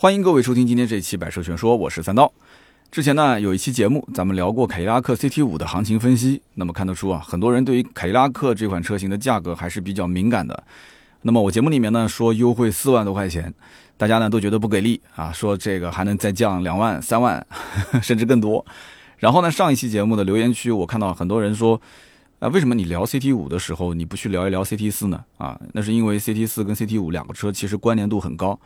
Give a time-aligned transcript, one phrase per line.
[0.00, 2.32] 欢迎各位收听今天这一期《百车全说》，我是三刀。
[2.88, 6.40] 之前呢有一期节目，咱们聊过凯迪拉克 CT 五的行情分析。
[6.54, 10.62] 那么看得出啊，很多人对于凯迪拉克这款车型的价格还是比较敏感的。
[11.22, 13.52] 那么我节目里面呢说优惠四万多块钱，
[13.96, 17.44] 大家呢都觉得不给力啊，说这个还能再降两万、三万，
[18.00, 18.64] 甚至更多。
[19.16, 21.80] 然后呢，上一期节目的留言区，我看到很多人说，
[22.38, 25.24] 啊，为什么你聊 CT 五的时候，你不去聊一聊 CT 四呢？
[25.38, 28.56] 啊，那是因为 CT 四跟 CT 五两个车其实关联度很高。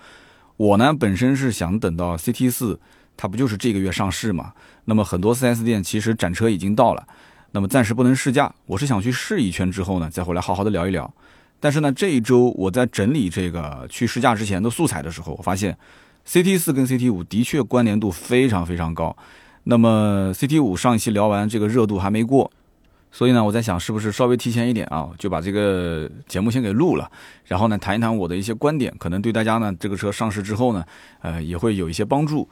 [0.57, 2.79] 我呢本身是想等到 CT 四，
[3.17, 4.53] 它不就是这个月上市嘛？
[4.85, 7.07] 那么很多 4S 店其实展车已经到了，
[7.53, 11.13] 那么暂时不能试驾，我是想去试一圈之后呢，再回来好好的聊一聊。
[11.61, 15.77] 但是呢，这一周我在整理这个去试驾之前的素材的时候，我发现
[16.27, 19.17] CT 四跟 CT 五的确关联度非常非常高。
[19.65, 22.51] 那么 CT 五上一期聊完，这个热度还没过，
[23.13, 27.09] 所以呢，我在想是不是稍微提前一点啊，就把这个节目先给录了，
[27.45, 30.83] 然后呢谈一谈我的一些观点，可能对大家呢这个车上市之后呢，
[31.21, 32.49] 呃也会有一些帮助。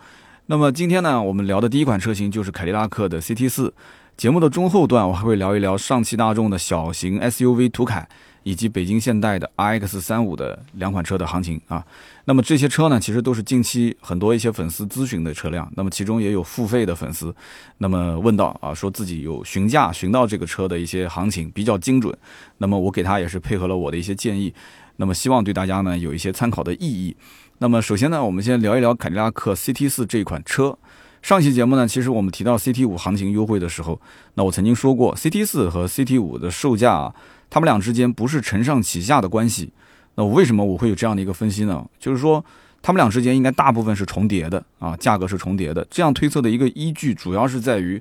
[0.46, 3.72] 那么今天呢，我们聊的第一款车型就是凯迪拉克的 CT 四。
[4.16, 8.06] 节目的中后段，我还会聊一聊上汽大众的小型 SUV 途凯。
[8.42, 11.84] 以及北京现代的 RX 三五的两款车的行情啊，
[12.24, 17.34] 那么这些车呢，其实都是近期很多一些粉丝咨询的车辆，那么其中也有付费的粉丝，
[17.78, 22.16] 那么问到啊，说自己有询价询到这个车的一些行情比较精准，
[22.58, 24.54] 那么我给他也是配合了我的一些建议，
[24.97, 27.14] 那么希望对大家呢有一些参考的意义。
[27.58, 30.78] 那么首先呢，我们先聊一聊凯迪拉克 CT 四这款车。
[31.20, 34.00] 上期节目呢，其实我们提到 CT 五行情优惠的时候，
[34.34, 37.14] 那我曾经说过 CT 四和 CT 五的售价。
[37.51, 39.73] 他们俩之间不是承上启下的关系，
[40.15, 41.84] 那我为什么我会有这样的一个分析呢？
[41.98, 42.43] 就是说，
[42.81, 45.84] 他们俩之间应该大部分是重叠的啊，价格是重叠的。
[45.91, 48.01] 这样推测的一个依据，主要是在于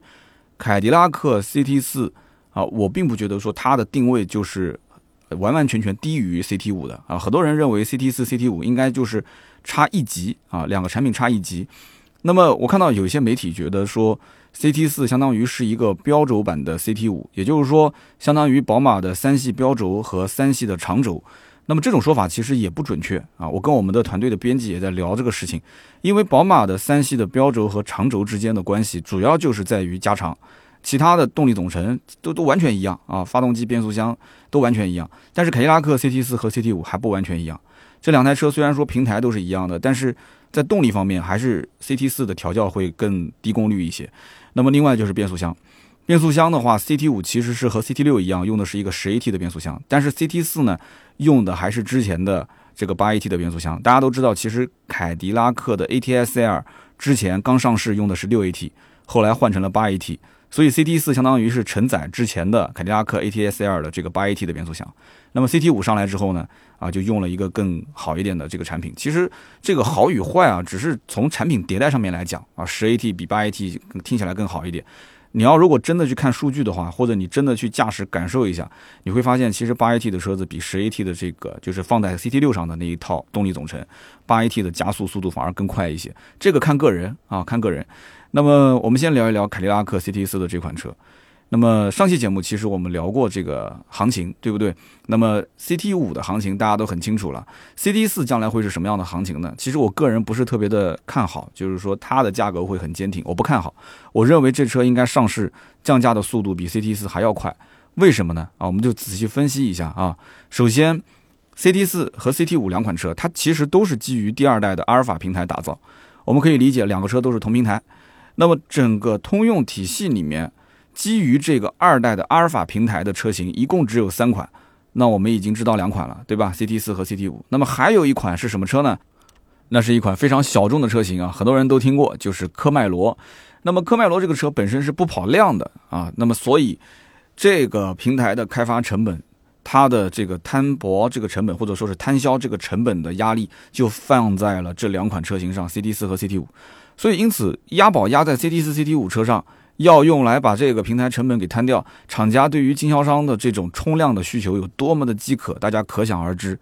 [0.57, 2.13] 凯迪拉克 CT 四
[2.51, 4.79] 啊，我并不觉得说它的定位就是
[5.29, 7.17] 完完全全低于 CT 五的啊。
[7.17, 9.23] 很多人认为 CT 四、CT 五应该就是
[9.63, 11.67] 差一级啊，两个产品差一级。
[12.21, 14.19] 那么我看到有一些媒体觉得说。
[14.55, 21.23] CT 四相当于是一个标轴版的 CT 五，也就是说，相当于宝马的三系标轴和三系的长轴。
[21.67, 23.47] 那么这种说法其实也不准确啊。
[23.47, 25.61] 我跟我们的团队的编辑也在聊这个事情，
[26.01, 30.35] 因为宝马的三系的标轴和长轴之间的关系，主要就是在于加长，
[30.81, 34.17] 其他的动力总成都都完全一样啊，发动机、变速箱
[34.49, 35.09] 都完全一样。
[35.31, 37.59] 但是凯迪拉克 CT 四和 CT 五还不完全一样。
[38.01, 40.15] 这两台车虽然说平台都是一样的，但是
[40.51, 44.09] 在动力方面还是 CT 四的调教会更低功率一些。
[44.53, 45.55] 那么另外就是变速箱，
[46.05, 50.77] 变速箱的话，CT 五其实是和 CT 六一样，用的是一个十 AT 的变速箱，但是 CT 四呢，
[51.17, 53.79] 用的还是之前的这个八 AT 的变速箱。
[53.81, 56.63] 大家都知道，其实凯迪拉克的 ATS-L
[56.97, 58.71] 之前刚上市用的是六 AT，
[59.05, 60.17] 后来换成了八 AT，
[60.51, 64.87] 所以 CT 四相当于是承载之前的凯迪拉克 ATS-L 的这个八 AT 的变速箱。
[65.33, 66.47] 那么 CT 五上来之后呢，
[66.79, 68.91] 啊，就用了一个更好一点的这个产品。
[68.97, 74.83] 其实这个好与坏啊，只是从产品迭代上面来讲啊，十 AT 比八 AT 听起来更好一点。
[75.33, 78.67] 你要如果真的去看数据的话，或者你真的去驾驶感受一下，
[79.03, 83.79] 你会发现其实八 AT 的车子比十 AT 的这个就是放在 CT 六上的那一套动力总成，
[84.25, 86.11] 八 AT 的加速速度反而更快一些。
[86.39, 87.85] 这个看个人啊，看个人。
[88.31, 90.93] 那么我们先聊一聊凯迪拉克 CT 四的这款车。
[91.51, 94.71] 那么上期节目其实我们聊过这个行情，对不对？
[95.07, 97.43] 那么 CT 五的行情大家都很清楚了
[97.75, 99.51] ，CT 四将来会是什么样的行情呢？
[99.57, 103.73] 其实我个人不是特别的看好，就是说它的价格会很坚挺，我不看好。
[104.13, 105.51] 我认为这车应该上市
[105.83, 107.55] 降价的速度比 CT 四还要快，
[107.95, 108.47] 为什么呢？
[108.59, 110.15] 啊，我们就仔细分析一下啊。
[110.51, 111.01] 首先
[111.57, 115.79] ，CT 四和 CT 五两款车，它其实都是基于第二代的阿尔法平台打造，
[116.25, 117.81] 我们可以理解两个车都是同平台。
[118.39, 120.51] 那么整个通用体系里面。
[120.91, 124.49] 基于这个二代的阿尔法平台的车型，一共只有三款，
[124.93, 127.45] 那我们已经知道两款了，对吧？CT 四和 CT 五。
[127.47, 128.97] 那么还有一款是什么车呢？
[129.69, 133.17] 那是一款非常小众的车型啊，很多人都听过，就是科迈罗。
[133.61, 136.77] 那么科迈罗这个车本身是不跑量的啊，那么所以
[137.33, 139.23] 这个平台的开发成本，
[139.63, 146.47] 它的这个摊薄这个成本或者说是摊销这个成本的压力，就放在了这两款车型上，CT 四和 CT 五。
[146.99, 149.43] 所以因此押宝压在 CT 四、CT 五车上。
[149.79, 156.59] 要用来把这个平台成本给摊掉，厂家对于经销商的这种冲量的需求有多么的饥渴，大家可想而知。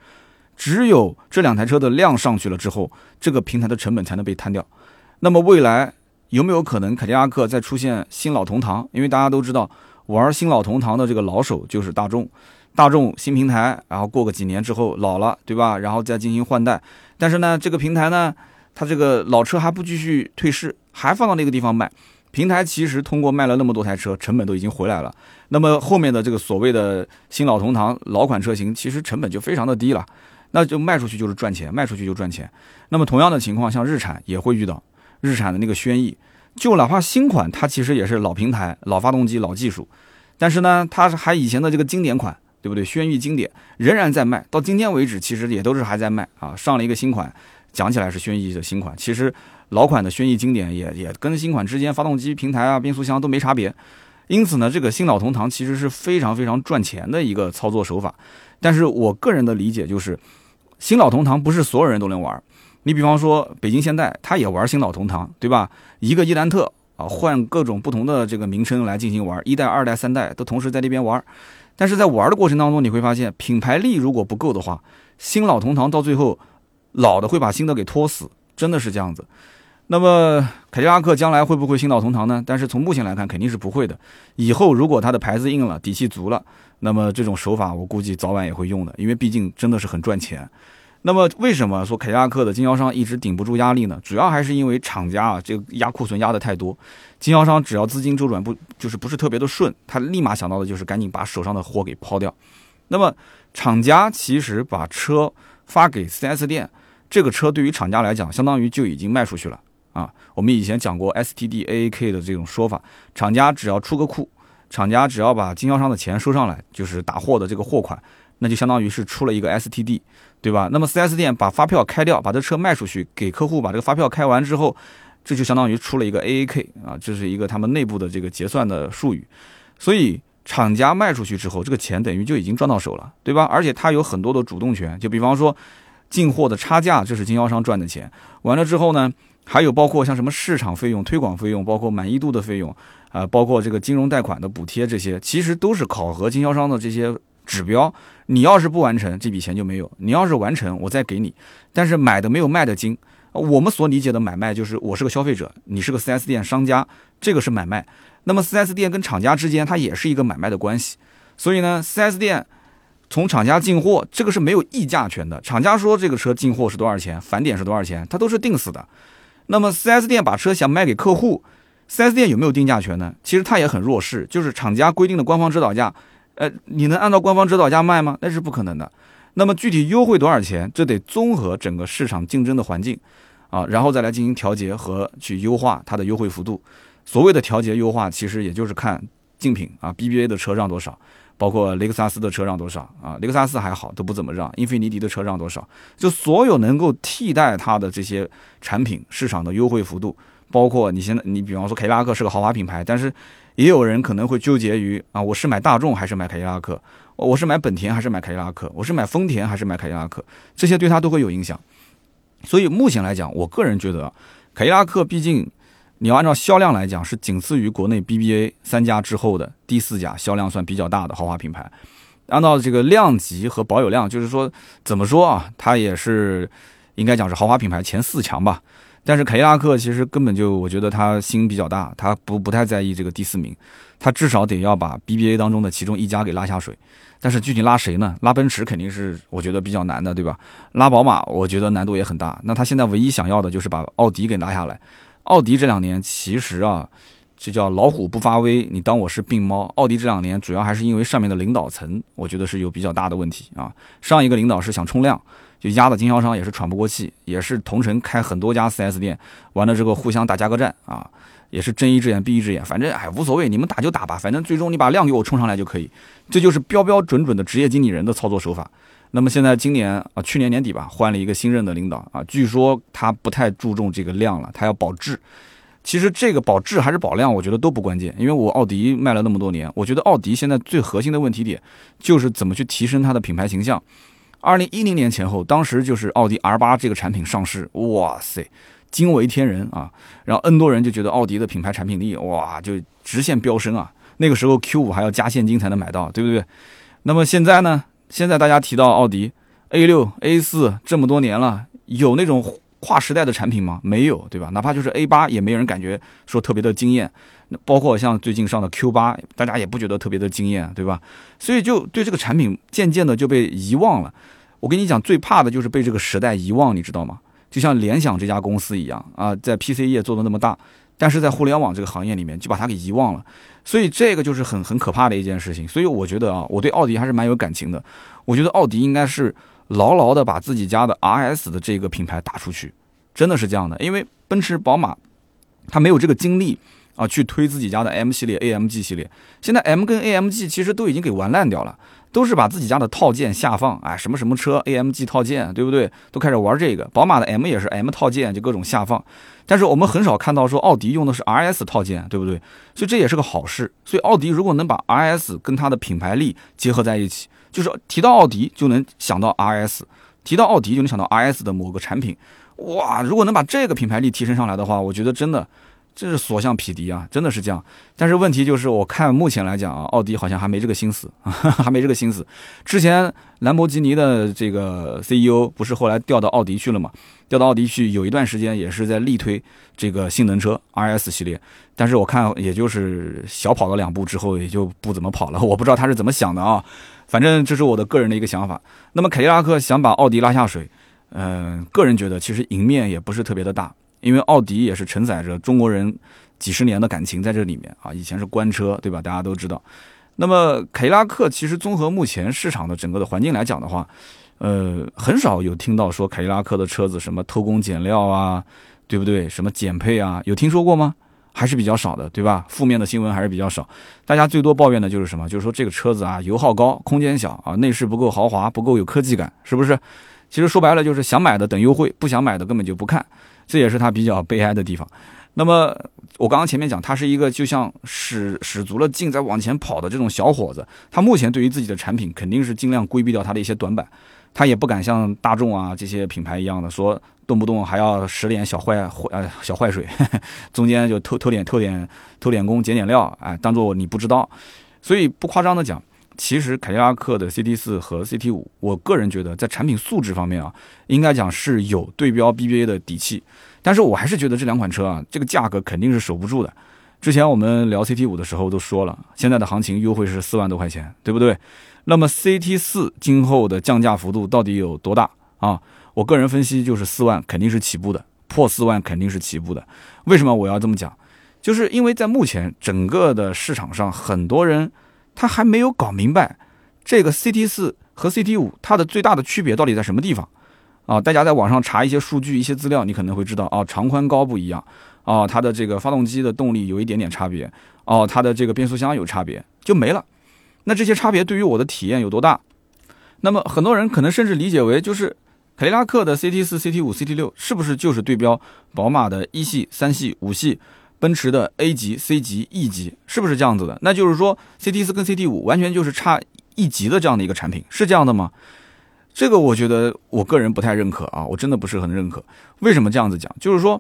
[0.56, 4.64] 只有这两台车的量上去了之后，这个平台的成本才能被摊掉。
[5.22, 5.92] 那么未来
[6.30, 8.88] 有没有可能凯迪拉克再出现新老同堂？
[8.92, 9.68] 因为大家都知道，
[10.06, 12.30] 玩新老同堂的这个老手就是大众。
[12.76, 15.80] 大众新平台，然后过个几年之后老了，对吧？
[15.80, 16.80] 然后再进行换代。
[17.18, 18.32] 但是呢，这个平台呢，
[18.78, 21.92] 它这个老车还不继续退市，还放到那个地方卖。
[22.30, 25.12] 平台其实通过卖了那么多台车，成本都已经回来了。
[25.48, 30.06] 那么后面的这个所谓的新老同堂老款车型，其实成本就非常的低了。
[30.52, 32.48] 那就卖出去就是赚钱，卖出去就赚钱。
[32.90, 34.84] 那么同样的情况，像日产也会遇到，
[35.22, 36.16] 日产的那个轩逸，
[36.56, 39.90] 就哪怕新款，它其实也是老平台、老发动机、老技术，
[40.38, 42.86] 但是呢，它还以前的这个经典款，对不对？
[42.86, 46.56] 轩逸经典仍然在卖，到今天为止，其实也都是还在卖啊。
[46.56, 47.34] 上了一个新款，
[47.78, 49.32] 讲起来是轩逸的新款，其实
[49.70, 53.72] 老款的轩逸经典也也跟新款之间发动机、平台啊、变速箱都没差别。
[54.30, 58.16] 因此呢，这个新老同堂其实是非常非常赚钱的一个操作手法。
[58.60, 60.18] 但是我个人的理解就是，
[60.80, 62.42] 新老同堂不是所有人都能玩。
[62.82, 65.70] 你比方说北京现代，他也玩新老同堂，对吧？
[66.00, 71.24] 一个伊兰特啊，换各种不同的这个名称来进行玩，一代、二代、三代都同时在那边玩。
[71.76, 74.82] 但是在玩的过程当中，你会发现品牌力如果不够的话，
[75.20, 76.40] 新老同堂到最后
[76.94, 79.26] 老的会把新的给拖死，真的是这样子。
[79.90, 82.44] 那么凯迪拉克将来会不会新老同堂呢？
[82.46, 83.98] 但是从目前来看，肯定是不会的。
[84.36, 86.44] 以后如果它的牌子硬了，底气足了，
[86.80, 90.50] 那么这种手法我估计早晚也会用的，因为毕竟真的是很赚钱。
[91.04, 93.98] 那么为什么说凯迪拉克的经销商一直顶不住压力呢？
[94.04, 96.78] 主要还是因为厂家啊，这个压库存压的太多，
[97.18, 102.34] 经销商只要资金周转不就是不是特别的顺，他立马想到的就是赶紧把手上的货给抛掉。
[102.90, 103.16] 那么
[103.54, 105.32] 厂家其实把车
[105.68, 106.68] 发给 4S 店，
[107.10, 109.60] 这个车对于厂家来讲，相当于就已经卖出去了。
[109.94, 112.82] 啊，我们以前讲过 STD AAK 的这种说法，
[113.16, 114.30] 厂家只要出个库，
[114.70, 118.00] 厂家只要把经销商的钱收上来，就是打货的这个货款，
[118.40, 120.00] 那就相当于是出了一个 STD，
[120.40, 120.70] 对吧？
[120.72, 124.76] 那么 4S 店把发票开掉，把这车卖出去，给客户把这个发票开完之后，
[125.26, 129.28] 这就相当于出了一个 AAK 啊，这是一个他们内部的这个结算的术语。
[129.80, 133.44] 所以厂家卖出去之后，这个钱等于就已经赚到手了，对吧？
[133.44, 135.54] 而且他有很多的主动权，就比方说
[136.10, 138.10] 进货的差价，这是经销商赚的钱。
[138.44, 139.12] 完了之后呢？
[139.50, 142.76] 还有包括像什么市场费用、推广费用，包括满意度的费用，
[143.12, 147.16] 啊，包括这个金融贷款的补贴，这些其实都是考核经销商的这些
[147.46, 147.94] 指标。
[148.26, 151.34] 你要是不完成，这笔钱就没有；你要是完成，我再给你。
[151.72, 152.98] 但是买的没有卖的精。
[153.38, 156.86] 我们所理解的买卖就是我是个消费者，你是个 4S 店商家，
[157.22, 157.86] 这个是买卖。
[158.24, 160.98] 那么 4S 店跟厂家之间，它也是一个买卖的关系。
[161.38, 162.46] 所以呢，4S 店
[163.10, 165.40] 从厂家进货，这个是没有议价权的。
[165.42, 168.86] 厂家说这个车进货是多少钱，返点是多少钱，它都是定死的。
[169.46, 171.42] 那么 4S 店把车想卖给客户
[171.90, 173.14] ，4S 店有没有定价权呢？
[173.24, 175.94] 其实它也很弱势，就是厂家规定的官方指导价，
[176.36, 178.18] 呃，你能按照官方指导价卖吗？
[178.20, 178.92] 那是不可能的。
[179.36, 183.00] 那么具体优惠多少钱，这得综合整个市场竞争的环境，
[183.50, 186.62] 啊，然后再来进行调节和去优化它的优惠幅度。
[187.06, 189.02] 所谓的调节优化，其实也就是看
[189.38, 190.98] 竞品啊，BBA 的车让多少。
[191.40, 193.16] 包括雷克萨斯的车让多少啊？
[193.22, 194.52] 雷克萨斯还好，都不怎么让。
[194.56, 195.70] 英菲尼迪的车让多少？
[195.96, 198.28] 就所有能够替代它的这些
[198.60, 200.18] 产品，市场的优惠幅度，
[200.52, 203.14] 包括你现在，你比方说凯迪拉克是个豪华品牌，但是
[203.54, 206.82] 也有人可能会纠结于啊，我是买大众还是买凯迪拉克？
[207.16, 208.72] 我是买本田还是买凯迪拉克？
[208.74, 210.26] 我是买丰田还是买凯迪拉克？
[210.56, 211.60] 这些对它都会有影响。
[212.44, 214.14] 所以目前来讲，我个人觉得
[214.54, 215.50] 凯迪拉克毕竟。
[216.00, 221.72] 你要按照销量来讲，是仅次于国内 BBA 三家之后的第四家，销量算比较大的豪华品牌。
[222.28, 224.52] 按照这个量级和保有量，就是说
[224.86, 226.48] 怎么说啊，它也是
[226.94, 228.62] 应该讲是豪华品牌前四强吧。
[229.08, 233.56] 但是凯迪拉克其实根本就，我觉得他心比较大，他不不太在意这个第四名，
[233.98, 236.78] 他至少得要把 BBA 当中的其中一家给拉下水。
[237.22, 238.18] 但是具体拉谁呢？
[238.20, 240.38] 拉奔驰肯定是我觉得比较难的，对吧？
[240.74, 242.38] 拉宝马，我觉得难度也很大。
[242.44, 244.78] 那他现在唯一想要的就是把奥迪给拉下来。
[245.24, 246.86] 奥迪这两年其实啊，
[247.38, 249.72] 这叫老虎不发威，你当我是病猫。
[249.78, 253.72] 奥迪这两年主要还是因为上面的领导层，我觉得是有比较大的问题啊。
[254.02, 255.20] 上一个领导是想冲量，
[255.60, 259.18] 就压的经销商也是喘不过气，也是同城开很多家 4S 店，
[259.54, 261.10] 完了之后互相打价格战啊，
[261.50, 265.90] 也是睁一只眼闭一只眼，反正哎无所谓，你们打就打吧，反正最终你把量给我冲上来就可以。
[266.30, 268.70] 这就是标标准准的职业经理人的操作手法。
[269.12, 275.20] 那么现在今年啊，去年年底吧，换了一个新任的领导啊，据说他不太注重这个量了，他要保质。
[275.84, 281.62] 其实这个保质还是保量，我觉得都不关键，因为我奥迪卖了那么多年，我觉得奥迪现在最核心的问题点
[281.98, 283.82] 就是怎么去提升它的品牌形象。
[284.40, 288.50] 二零一零年前后，当时就是奥迪 R 八这个产品上市，哇塞，
[288.92, 289.92] 惊为天人啊！
[290.26, 293.92] 然后 N 多人就觉得奥迪的品牌产品力哇就直线飙升啊。
[294.18, 296.44] 那个时候 Q 五还要加现金才能买到，对不对？
[297.04, 297.84] 那么现在呢？
[298.10, 299.32] 现在大家提到奥迪
[299.70, 302.42] A 六、A 四这么多年了，有那种
[302.80, 303.80] 跨时代的产品吗？
[303.84, 304.50] 没有，对吧？
[304.54, 307.12] 哪怕就是 A 八，也没人感觉说特别的惊艳。
[307.50, 311.02] 那包括像最近上的 Q 八，大家也不觉得特别的惊艳，对吧？
[311.40, 314.14] 所以就对这个产品渐渐的就被遗忘了。
[314.60, 317.20] 我跟你讲，最怕的就是被这个时代遗忘，你知道吗？
[317.50, 320.58] 就像联想这家公司一样啊，在 PC 业做的那么大，
[320.98, 323.26] 但是在互联网这个行业里面就把它给遗忘了。
[323.64, 325.66] 所以这个就是很很可怕的一件事情。
[325.68, 327.82] 所以我觉得啊，我对奥迪还是蛮有感情的。
[328.26, 329.34] 我觉得奥迪应该是
[329.68, 332.74] 牢牢的把自己家的 RS 的这个品牌打出去，
[333.14, 333.78] 真的是这样的。
[333.80, 334.96] 因为奔驰、宝马，
[335.68, 336.58] 它没有这个精力
[336.96, 339.10] 啊，去推自己家的 M 系列、AMG 系列。
[339.42, 341.78] 现在 M 跟 AMG 其实都已经给玩烂掉了。
[342.10, 345.92] 都是把自己家的套件下放，哎，什么什么车，AMG 套件，对不对？
[346.10, 346.86] 都开始玩这个。
[346.86, 349.04] 宝马的 M 也是 M 套件，就各种下放。
[349.46, 352.42] 但是我们很少看到说奥迪用的是 RS 套件，对不对？
[352.74, 353.72] 所以这也是个好事。
[353.86, 359.80] 所以奥迪如果能把 RS 跟它的品牌力结合在一起，就是提到奥迪就能想到 RS，
[360.24, 362.16] 提到奥迪就能想到 RS 的某个产品。
[362.58, 365.48] 哇，如果能把这个品牌力提升上来的话，我觉得真的。
[366.00, 367.66] 这是所向披靡啊，真的是这样。
[367.96, 372.24] 但是问题就是，我看目前来讲啊，奥迪好像还没这个心思， 还没这个心思。
[372.64, 376.92] 之前兰博基尼的这个 CEO 不是后来调到奥迪去了嘛？
[377.28, 379.42] 调到奥迪去有一段时间也是在力推
[379.76, 381.42] 这个性能车 RS 系列，
[381.76, 385.40] 但是我看也就是小跑了两步之后也就不怎么跑了。
[385.42, 386.64] 我不知道他是怎么想的啊，
[387.08, 388.62] 反正这是我的个人的一个想法。
[388.94, 390.70] 那么凯迪拉克想把奥迪拉下水，
[391.12, 393.74] 嗯，个人觉得其实赢面也不是特别的大。
[394.02, 395.94] 因为奥迪也是承载着中国人
[396.38, 399.02] 几十年的感情在这里面啊，以前是官车，对吧？
[399.02, 399.62] 大家都知道。
[400.18, 403.88] 那么凯迪拉克其实综合目前市场的整个的环境来讲的话，
[404.38, 408.44] 呃，很少有听到说凯迪拉克的车子什么偷工减料啊，
[408.88, 409.28] 对不对？
[409.28, 410.94] 什么减配啊，有听说过吗？
[411.38, 412.44] 还是比较少的，对吧？
[412.50, 413.70] 负面的新闻还是比较少。
[414.08, 415.30] 大家最多抱怨的就是什么？
[415.30, 419.78] 就是说这个车子啊，油耗高，空间小啊，内饰不够豪华，不够有科技感，是不是？
[420.32, 423.06] 其实说白了就是想买的等优惠，不想买的根本就不看。
[423.46, 424.86] 这也是他比较悲哀的地方。
[425.36, 425.78] 那么
[426.18, 430.68] 我刚刚前面讲，他是一个就像使使足了劲在往前跑的这种小伙子。
[430.90, 433.88] 他目前对于自己的产品肯定是尽量规避掉他的一些短板，
[434.34, 439.86] 他也不敢像大众啊这些品牌一样的说动不动还要使点小坏坏呃小坏水，
[440.52, 441.88] 中间就偷偷点偷点
[442.20, 444.28] 偷点工减点料，哎，当做你不知道。
[444.82, 445.80] 所以不夸张的讲。
[446.20, 450.52] 其实凯迪拉克的 CT 四和 CT 五，我个人觉得在产品素质方面啊，
[450.88, 453.22] 应该讲是有对标 BBA 的底气。
[453.62, 456.52] 但是我还是觉得这两款车啊，这个价格肯定是守不住的。
[457.00, 461.38] 之前我们聊 CT 五的时候都说了，现在的行情优惠是四万多块钱，对不对？
[461.84, 465.08] 那么 CT 四今后的降价幅度到底有多大
[465.38, 465.62] 啊？
[465.98, 469.68] 我个人分析就是四万肯定是起步的，破四万肯定是起步的。
[470.06, 470.96] 为什么我要这么讲？
[471.42, 474.72] 就是因为在目前整个的市场上，很多人。
[475.20, 476.38] 他还没有搞明白，
[476.86, 480.30] 这个 CT 四和 CT 五它的最大的区别到底在什么地方
[480.86, 481.02] 啊？
[481.02, 484.64] 大家在网上查一些数据、一些资料，你可能会知道啊，长宽高不一样
[485.06, 487.52] 啊，它的这个发动机的动力有一点点差别
[487.86, 490.06] 哦，它的这个变速箱有差别，就没了。
[490.66, 492.40] 那这些差别对于我的体验有多大？
[493.22, 495.18] 那么很多人可能甚至理解为，就是
[495.58, 498.40] 凯迪拉克的 CT 四、CT 五、CT 六是不是就是对标
[498.76, 500.60] 宝马的一系、三系、五系？
[501.00, 503.78] 奔驰的 A 级、C 级、E 级是不是这样子的？
[503.82, 506.20] 那就是说，CT 四跟 CT 五完全就是差
[506.56, 508.32] 一级的这样的一个产品，是这样的吗？
[509.14, 512.24] 这个我觉得我个人不太认可啊，我真的不是很认可。
[512.60, 513.32] 为什么这样子讲？
[513.40, 513.80] 就是说，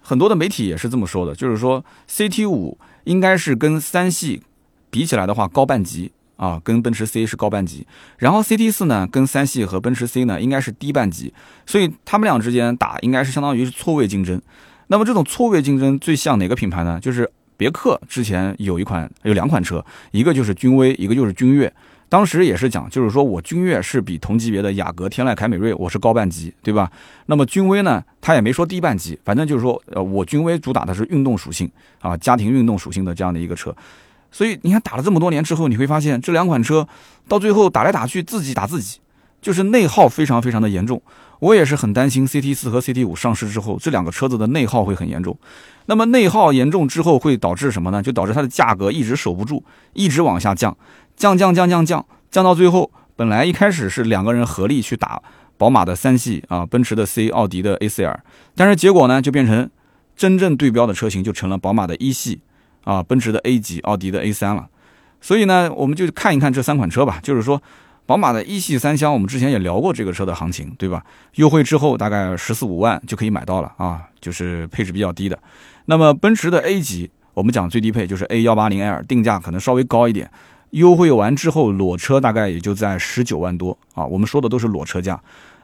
[0.00, 4.42] 很多的媒体也是这么说的，就是说 CT 五应该是跟三系
[4.90, 7.84] 比起来的话高半级啊，跟奔驰 C 是高半级，
[8.16, 11.34] 然后 CT 四呢跟三系和奔驰 C 呢应该是低半级，
[11.66, 14.40] 所以他们俩之间打应该是相当于是错位竞争。
[14.86, 16.98] 那么这种错位竞争最像哪个品牌呢？
[17.02, 21.70] 就是别克之前有一款有两款车，一个就是君威，一个就是君越。
[22.08, 26.90] 当时也是讲，就是说我君越是比同级别的雅阁、天籁、凯美瑞我是高半级，对吧？
[27.26, 33.76] 那么君威呢，他也没说低半级，反正就是说，呃，我君威主打的是运动属性啊，家庭运动属性的这样的一个车。
[34.30, 36.86] 所以你看打了这么多年之后，你会发现这两款车
[37.26, 38.98] 到最后打来打去自己打自己，
[39.40, 41.00] 就是内耗非常非常的严重。
[41.40, 45.38] 我也是很担心 CT 四和 CT 五上市之后，这两个车子的内耗会很严重。
[45.86, 48.02] 那么内耗严重之后会导致什么呢？
[48.02, 50.76] 就导致它的价格一直守不住，一直往下降，
[51.16, 55.22] 降降降降降，降到最后，本来一开始是两个人合力去打
[55.56, 58.18] 宝马的三系啊，奔驰的 C，奥迪的 A4L，
[58.56, 59.70] 但是结果呢，就变成
[60.16, 62.40] 真正对标的车型就成了宝马的一系
[62.88, 64.68] 啊，奔驰的 A 级，奥迪的 A3 了。
[65.20, 67.60] 所以呢，我们就看一看这三款车吧，就是说。
[68.08, 71.04] 宝马的一系三厢，我们之前也聊过这个车的行情，对吧？
[71.34, 75.38] 优惠之后大概十四五万就可以买到了啊，就是配置比较低的。
[75.84, 80.30] 那么奔驰的 A 级，我们讲最低配就是 A 幺八零 L，定价可能稍微高一点，
[80.70, 84.06] 优惠完之后裸车大概也就在十九万多啊。
[84.06, 85.20] 我们说的都是裸车价。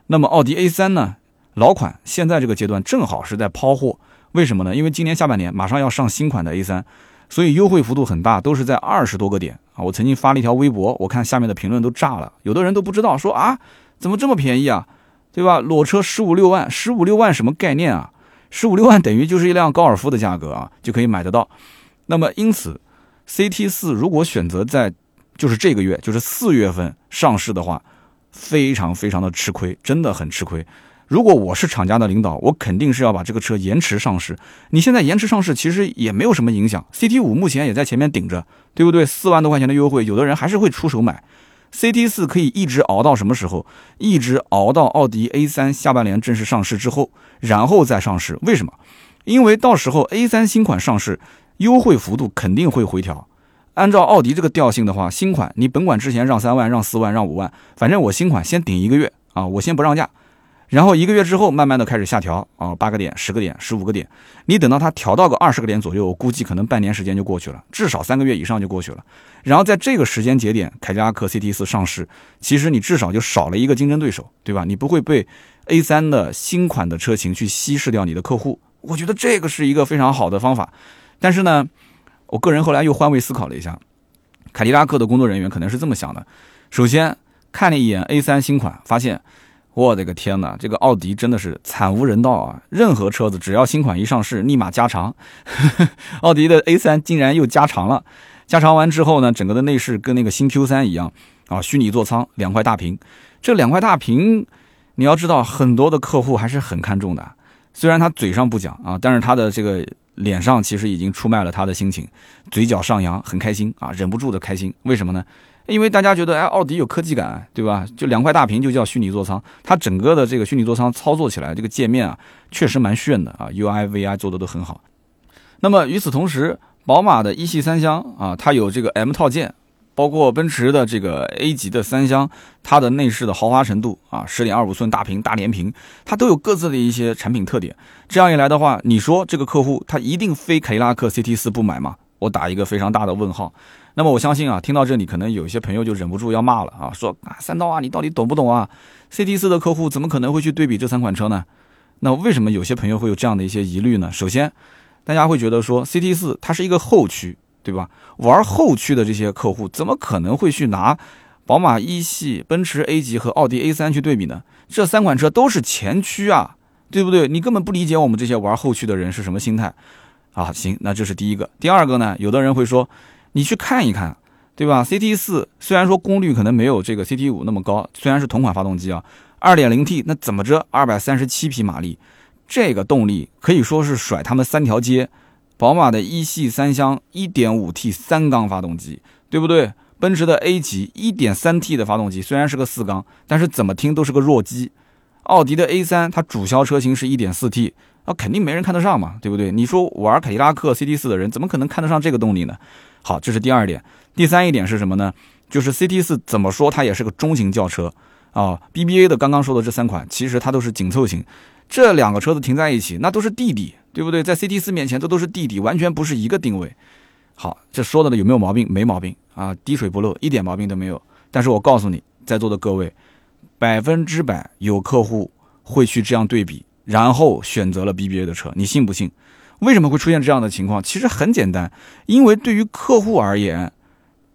[0.08, 1.16] 那么奥迪 A 三呢，
[1.54, 3.98] 老款现在这个阶段正好是在抛货，
[4.32, 4.76] 为什么呢？
[4.76, 6.84] 因为今年下半年马上要上新款的 A 三。
[7.28, 9.82] 所以优惠幅度很大，都是在二十多个点啊！
[9.82, 13.58] 我曾经发了一条微博，我看下面的评论都炸了，有的人都不知道，说啊，
[13.98, 14.86] 怎么这么便宜啊，
[15.32, 15.60] 对吧？
[15.60, 18.10] 裸车十五六万，十五六万什么概念啊？
[18.50, 21.48] 十五六万等于就是一辆高尔夫的价格啊，就可以买得到。
[22.06, 22.80] 那么因此
[23.28, 24.92] ，CT 四如果选择在
[25.36, 27.82] 就是这个月，就是四月份上市的话
[28.30, 30.64] 非常非常的吃亏，真的很吃亏。
[31.14, 34.36] 如果我是厂家的领导，我肯定是要把这个车延迟上市。
[34.70, 36.84] 你现在延迟上市，其实也没有什么影响。
[36.92, 38.44] CT 五目前也在前面顶着，
[38.74, 39.06] 对不对？
[39.06, 41.22] 四万多块钱的优惠，有的人还是会出手买。
[41.72, 43.64] CT 四可以一直熬到什么时候？
[43.98, 48.36] 一直熬到奥迪 A 三下半年正式上市之后，然后再上市。
[48.42, 48.72] 为什么？
[49.24, 51.20] 因为到时候 A 三新款上市，
[51.58, 53.28] 优惠幅度肯定会回调。
[53.74, 60.10] 按照奥迪这个调性的话，新款你甭管之前让三万、让四万、让五万，反正我新款先顶一个月啊，我先不让价。
[60.74, 64.08] 然后一个月之后，慢慢的开始下调啊，八个点、十个点、十五个点，
[64.46, 68.98] 你等到它调到个二十个点左右，我估计可能半年时间就过去了，至少三个月以上就过去了。
[69.44, 72.08] 然后在这个时间节点，凯迪拉克 CT 四上市，
[72.40, 74.64] 其实你至少就少了一个竞争对手，对吧？
[74.64, 75.24] 你不会被
[75.66, 78.58] A 三的新款的车型去稀释掉你的客户。
[78.80, 80.72] 我觉得这个是一个非常好的方法。
[81.20, 81.64] 但是呢，
[82.26, 83.78] 我个人后来又换位思考了一下，
[84.52, 86.26] 凯迪拉克的工作人员可能是这么想的：
[86.72, 87.16] 首先
[87.52, 89.20] 看了一眼 A 三新款，发现。
[89.74, 92.62] 我的个天哪，这个奥迪真的是惨无人道啊！
[92.70, 95.14] 任何车子只要新款一上市，立马加长。
[96.22, 98.04] 奥迪的 A3 竟然又加长了，
[98.46, 101.12] 加长完之后呢，整个的内饰跟那个新 Q3 一样
[101.48, 102.98] 啊，虚拟座舱，两块大屏。
[103.42, 104.46] 这两块大屏，
[104.94, 107.32] 你要知道，很多的客户还是很看重的。
[107.72, 112.06] 虽然他嘴上不讲啊，但是他的这个脸上其实已经出卖了他的心情，
[112.52, 114.72] 嘴角上扬，很开心啊，忍不住的开心。
[114.84, 115.24] 为什么呢？
[115.66, 117.86] 因为大家觉得，哎，奥迪有科技感，对吧？
[117.96, 122.18] 就两块大屏就叫虚拟座舱，它整个的这个虚拟座舱操作起来，这个界面啊，
[122.50, 124.82] 确实蛮炫的啊，UI、VI 做的都很好。
[125.60, 129.54] 那么与此同时，宝马的一系三厢啊，它有这个 M 套件，
[129.94, 132.28] 包括奔驰的这个 A 级的三厢，
[132.62, 135.72] 它的内饰的豪华程度啊，十点二五寸大屏大连屏，
[136.04, 137.74] 它都有各自的一些产品特点。
[138.06, 141.96] 这样一来的话，你说这个客户他一定非凯迪拉克 CT 四不买吗？
[142.18, 143.52] 我打一个非常大的问号。
[143.96, 148.68] 那么我相信啊，听到这里可能有一些朋友就忍不住要骂了啊，说啊三刀啊，你到底懂不懂啊
[149.12, 151.44] ？CT 四的客户怎么可能会去对比这三款车呢？
[152.00, 154.10] 那为什么有些朋友会有这样的一些疑虑呢？
[154.10, 154.52] 首先，
[155.04, 157.88] 大家会觉得说 CT 四它是一个后驱，对吧？
[158.16, 160.98] 玩后驱的这些客户怎么可能会去拿
[161.46, 164.42] 宝马一系、奔驰 A 级和奥迪 A 三去对比呢？
[164.68, 166.56] 这三款车都是前驱啊，
[166.90, 167.28] 对不对？
[167.28, 169.72] 你根本不理解我们这些玩后驱的人是什么心态
[170.32, 170.52] 啊。
[170.52, 171.48] 行，那这是第一个。
[171.60, 172.88] 第二个呢，有的人会说。
[173.34, 174.16] 你去看一看，
[174.56, 179.04] 对吧？CT 四虽然说功率可能没有这个 CT 五那么高，虽然是同款发动机啊，
[179.38, 181.98] 二点零 T，那怎么着，二百三十七匹马力，
[182.48, 185.08] 这个动力可以说是甩他们三条街。
[185.56, 189.72] 宝马的一系三厢一点五 T 三缸发动机，对不对？
[190.00, 194.72] 奔驰的 A 级一点三 T 的发动机，虽然是个四缸，但是怎么听都是个弱鸡。
[195.22, 197.72] 奥迪的 A 三，它主销车型是一点四 T，
[198.06, 199.50] 那肯定没人看得上嘛，对不对？
[199.52, 202.56] 你说玩凯迪拉克 CT 四的人，怎么可能看得上这个动力呢？
[203.06, 203.84] 好，这是第二点。
[204.16, 205.12] 第三一点是什么呢？
[205.50, 207.92] 就是 CT 四怎么说，它也是个中型轿车
[208.32, 208.58] 啊。
[208.72, 211.22] BBA 的刚刚说的这三款，其实它都是紧凑型。
[211.68, 214.22] 这两个车子停在一起，那都是弟弟，对不对？
[214.22, 216.74] 在 CT 四面前，这都是弟弟，完全不是一个定位。
[217.34, 218.66] 好，这说的呢有没有毛病？
[218.70, 221.00] 没毛病啊，滴水不漏，一点毛病都没有。
[221.30, 222.90] 但是我告诉你，在座的各位，
[223.58, 225.30] 百分之百有客户
[225.62, 229.10] 会去这样对比，然后选择了 BBA 的车，你信不信？
[229.64, 230.82] 为什么会出现这样的情况？
[230.82, 231.72] 其实很简单，
[232.06, 233.72] 因为对于客户而言，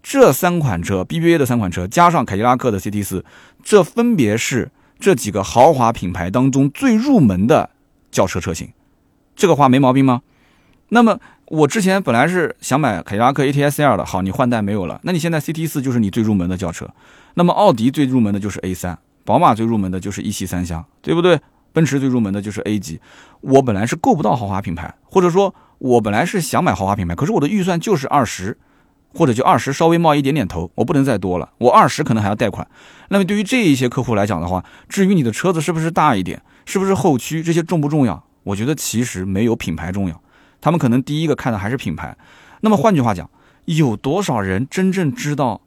[0.02, 3.24] 这三款车 BBA 的三款车加上凯迪拉克的 CT 四，
[3.64, 7.70] 这分别是这几个豪华品牌当中最入门的
[8.12, 8.70] 轿车车型。
[9.36, 10.22] 这个话没毛病吗？
[10.90, 16.90] 那么我之前本来是想买凯迪拉克 ATS L 的，好，你换代没有了，那你现在 CT 四就是你最入门的轿车。
[17.36, 21.40] 那么奥迪最入门的就是 A 三，宝马最入门的就是一系三厢，对不对？
[21.72, 23.00] 奔驰最入门的就是 A 级，
[23.42, 28.58] 我本来是够不到豪华品牌，或者说，我本来是想买豪华品牌，可是我的预算就是二十，
[29.14, 32.68] 或者就二十稍微冒一点点头，我不能再多了，我二十可能还要贷款。
[33.10, 38.24] 那么对于这一些客户来讲的话，至于你的车子是不是大一点，是不是后驱，这些重不重要？
[38.44, 40.22] 我觉得其实没有品牌重要，
[40.62, 42.18] 他们可能第一个看的还是品牌。
[42.62, 43.30] 那么换句话讲，
[43.66, 45.62] 有多少人真正知道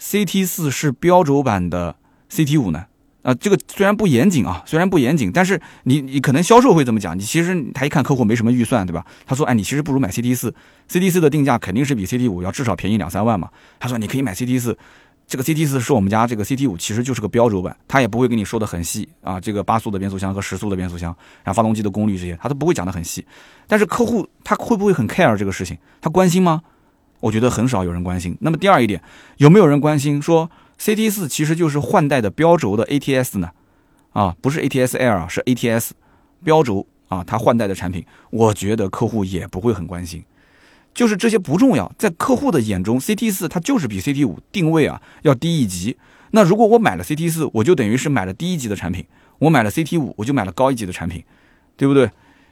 [0.00, 1.96] CT 四是标轴版的
[2.30, 2.86] CT 五呢？
[3.28, 9.04] 啊，这个虽然不严谨啊，虽然不严谨，但是你你可能销售会这么讲，你其实他一看客户没什么预算，对吧？
[9.26, 10.54] 他说，哎，你其实不如买 CT 四
[10.88, 13.50] ，CT 四的定价肯定是比 CT 五要至少便宜两三万嘛。
[13.78, 14.78] 他说你可以买 CT 四，
[15.26, 21.14] 这个 CT 四是我们家这个 CT 五其实就是个标轴版，他也不会跟你说的很细啊，这个八速的变速箱和十速的变速箱，
[21.44, 23.26] 然后发动机的功率这些，他都不会讲的很细。
[23.66, 25.76] 但是客户他会不会很 care 这个事情？
[26.00, 26.62] 他关心吗？
[27.20, 28.34] 我觉得很少有人关心。
[28.40, 29.02] 那么第二一点，
[29.36, 33.50] 有没有人关心说？CT 四其实就是换代的标轴的 ATS 呢，
[34.12, 35.90] 啊，不是 ATS L，是 ATS
[36.44, 40.24] 标轴啊，它换代的产品，我觉得客户也不会很关心，
[40.94, 45.96] 就是这些不重要，在客户的眼中，CT 四它就是比 CT 五定位啊要低一级，
[46.30, 49.04] 那如果我买了 CT 四，我就等于是买了低一级的产品；
[49.38, 51.24] 我买了 CT 五，我就买了高一级的产品，
[51.76, 52.10] 对不对？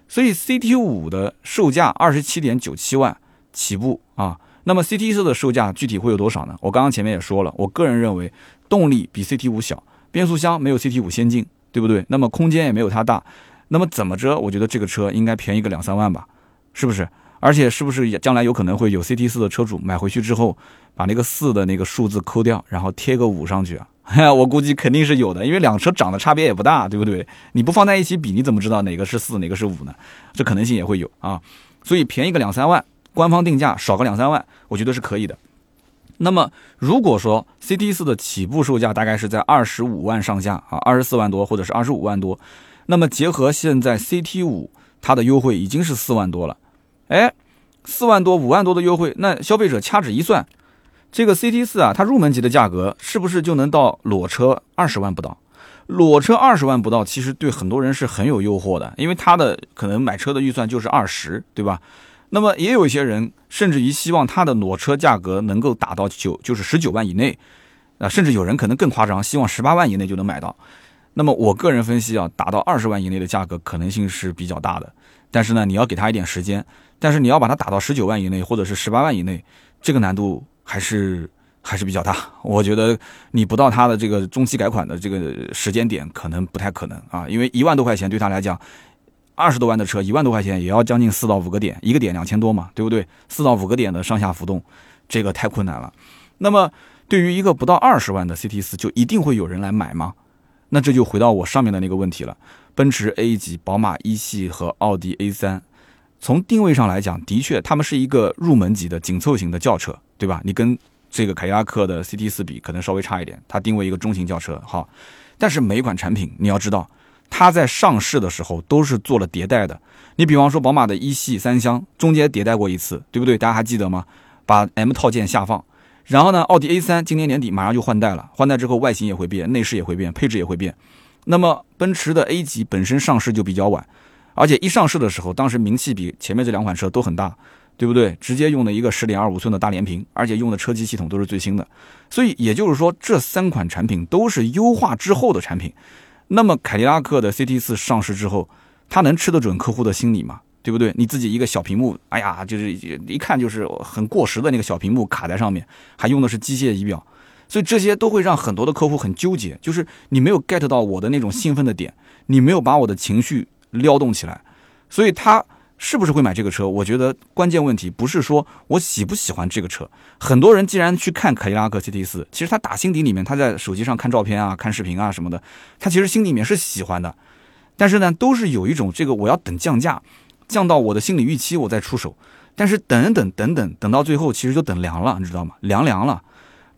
[0.08, 3.16] 所以 CT 五的售价二十七点九七万
[3.52, 4.40] 起步啊。
[4.68, 6.56] 那么 CT 四的售价具体会有多少呢？
[6.60, 8.32] 我刚刚前面也说了，我个人认为
[8.68, 12.04] 动力比 CT 五小，变速箱没有 CT 五先进，对不对？
[12.08, 13.22] 那么空间也没有它大。
[13.68, 14.36] 那么怎么着？
[14.36, 16.26] 我觉得这个车应该便宜个两三万吧，
[16.74, 17.08] 是不是？
[17.38, 20.58] 而且是不是也将来有可能会有 CT 四的车主买回去之后，
[20.96, 23.86] 把那个四的那个数字抠掉，然后贴个五上去啊？
[24.34, 27.24] 我估计肯定是有的，因为两车长得差别也不大，对不对？
[27.52, 29.94] 你不放在一起比，你怎么知道哪个是四，哪个是五呢？
[30.32, 31.40] 这可能性也会有啊。
[31.84, 32.84] 所以便宜个两三万，
[33.16, 35.38] 官方定价少个两三万，我觉得是可以的。
[36.18, 42.38] 那么如果说 CT 四的起步售价大概是在二十五万上下啊，二十四万多或者是二十五万多。
[42.84, 46.58] 那么结合现在 CT 五，它的优惠已经是四万多了，
[47.08, 47.32] 哎，
[47.86, 50.46] 四万多五万多的优惠，那消费者掐指一算，
[51.10, 55.38] 这个 CT 四啊，它入门级的价格是不是就能到裸车二十万不到？
[55.86, 61.80] 裸车二十万不到，其实对很多人是很有诱惑的，因为他的可能买车的预算就是二十，对吧？
[62.30, 67.38] 那么也有一些人甚至于希望他的裸车价格能够打到九，就是十九万以内，
[67.98, 70.56] 啊，甚至有人可能更夸张，希望十八万以内就能买到。
[71.14, 74.92] 那么我个人分析啊，达到二十万以内的价格可能性是比较大的，
[75.30, 76.62] 但是呢，你要给他一点时间，
[76.98, 79.42] 但是你要把它打到十九万以内或者是十八万以内，
[79.80, 81.30] 这个难度还是
[81.62, 82.14] 还是比较大。
[82.44, 82.98] 我觉得
[83.30, 88.60] 你不到他的这个中期改款的这个时间点，可能不太可能啊，因为一万多块钱对他来讲，
[89.36, 93.06] 二十多万的车，一万多块钱也要将近四到五个点，一个点两千多嘛，对不对？
[93.28, 94.60] 四到五个点的上下浮动，
[95.08, 95.92] 这个太困难了。
[96.38, 96.70] 那么
[97.06, 100.14] 对于一个不到二十万的 CT 四，就一定会有人来买吗？
[100.70, 102.36] 那这就回到我上面的那个问题了，
[102.74, 105.62] 奔驰 A 级、宝马一系和奥迪 A 三，
[106.18, 110.40] 从定位上来讲，的确他们是一个入门级的紧凑型的轿车，对吧？
[110.42, 110.76] 你跟
[111.08, 114.88] 这个凯迪拉克的 CT 四比，可能稍微差一点，它定位一个中型轿车，好。
[115.38, 116.90] 但是每一款产品，你要知道，
[117.28, 119.80] 它在上市的时候都是做了迭代的。
[120.16, 123.36] 你比方说宝马的一系三厢，中间迭代过一次，对不对？
[123.36, 124.04] 大家还记得吗？
[124.46, 125.62] 把 M 套件下放。
[126.04, 130.74] 然后呢，奥迪 A 三今年年底马上就换代了，换代之后外形也会变，内饰也会变，配置也会变。
[131.24, 133.84] 那么奔驰的 A 级本身上市就比较晚，
[134.34, 137.36] 而且一上市的时候，当时名气比前面这两款车都很大，
[137.76, 138.16] 对不对？
[138.20, 141.66] 直接用的一个十点二五寸的大连屏，而且用的车机系统都是最新的。
[142.08, 145.72] 所以也就是说，这三款产品都是优化之后的产品。
[146.28, 148.48] 那么凯迪拉克的 CT 四上市之后，
[148.88, 150.40] 它能吃得准客户的心理吗？
[150.62, 150.92] 对不对？
[150.96, 155.64] 你自己一个小屏幕，哎呀，就是一看就是很过时的那个小屏幕卡在上面，
[155.96, 157.06] 还用的是机械仪表，
[157.46, 161.94] 所以这些都会让很多的客户很纠结，就是你没有 get 到我的那种兴奋的点，
[162.26, 164.40] 你没有把我的情绪撩动起来，
[164.90, 165.44] 所以他
[165.78, 166.68] 是不是会买这个车？
[166.68, 175.42] 我觉得关键问题不是说我喜不喜欢这个车，很多人既然去看凯迪拉克 CT 四，其实他打心底里面他在手机上看照片啊、看视频啊什么的，
[175.78, 177.14] 他其实心里面是喜欢的，
[177.76, 180.02] 但是呢，都是有一种这个我要等降价。
[180.48, 182.16] 降到我的心理预期，我再出手。
[182.54, 185.56] 但是等等等等等到最后，其实就等凉了，你知道吗？
[185.58, 186.22] 凉凉了。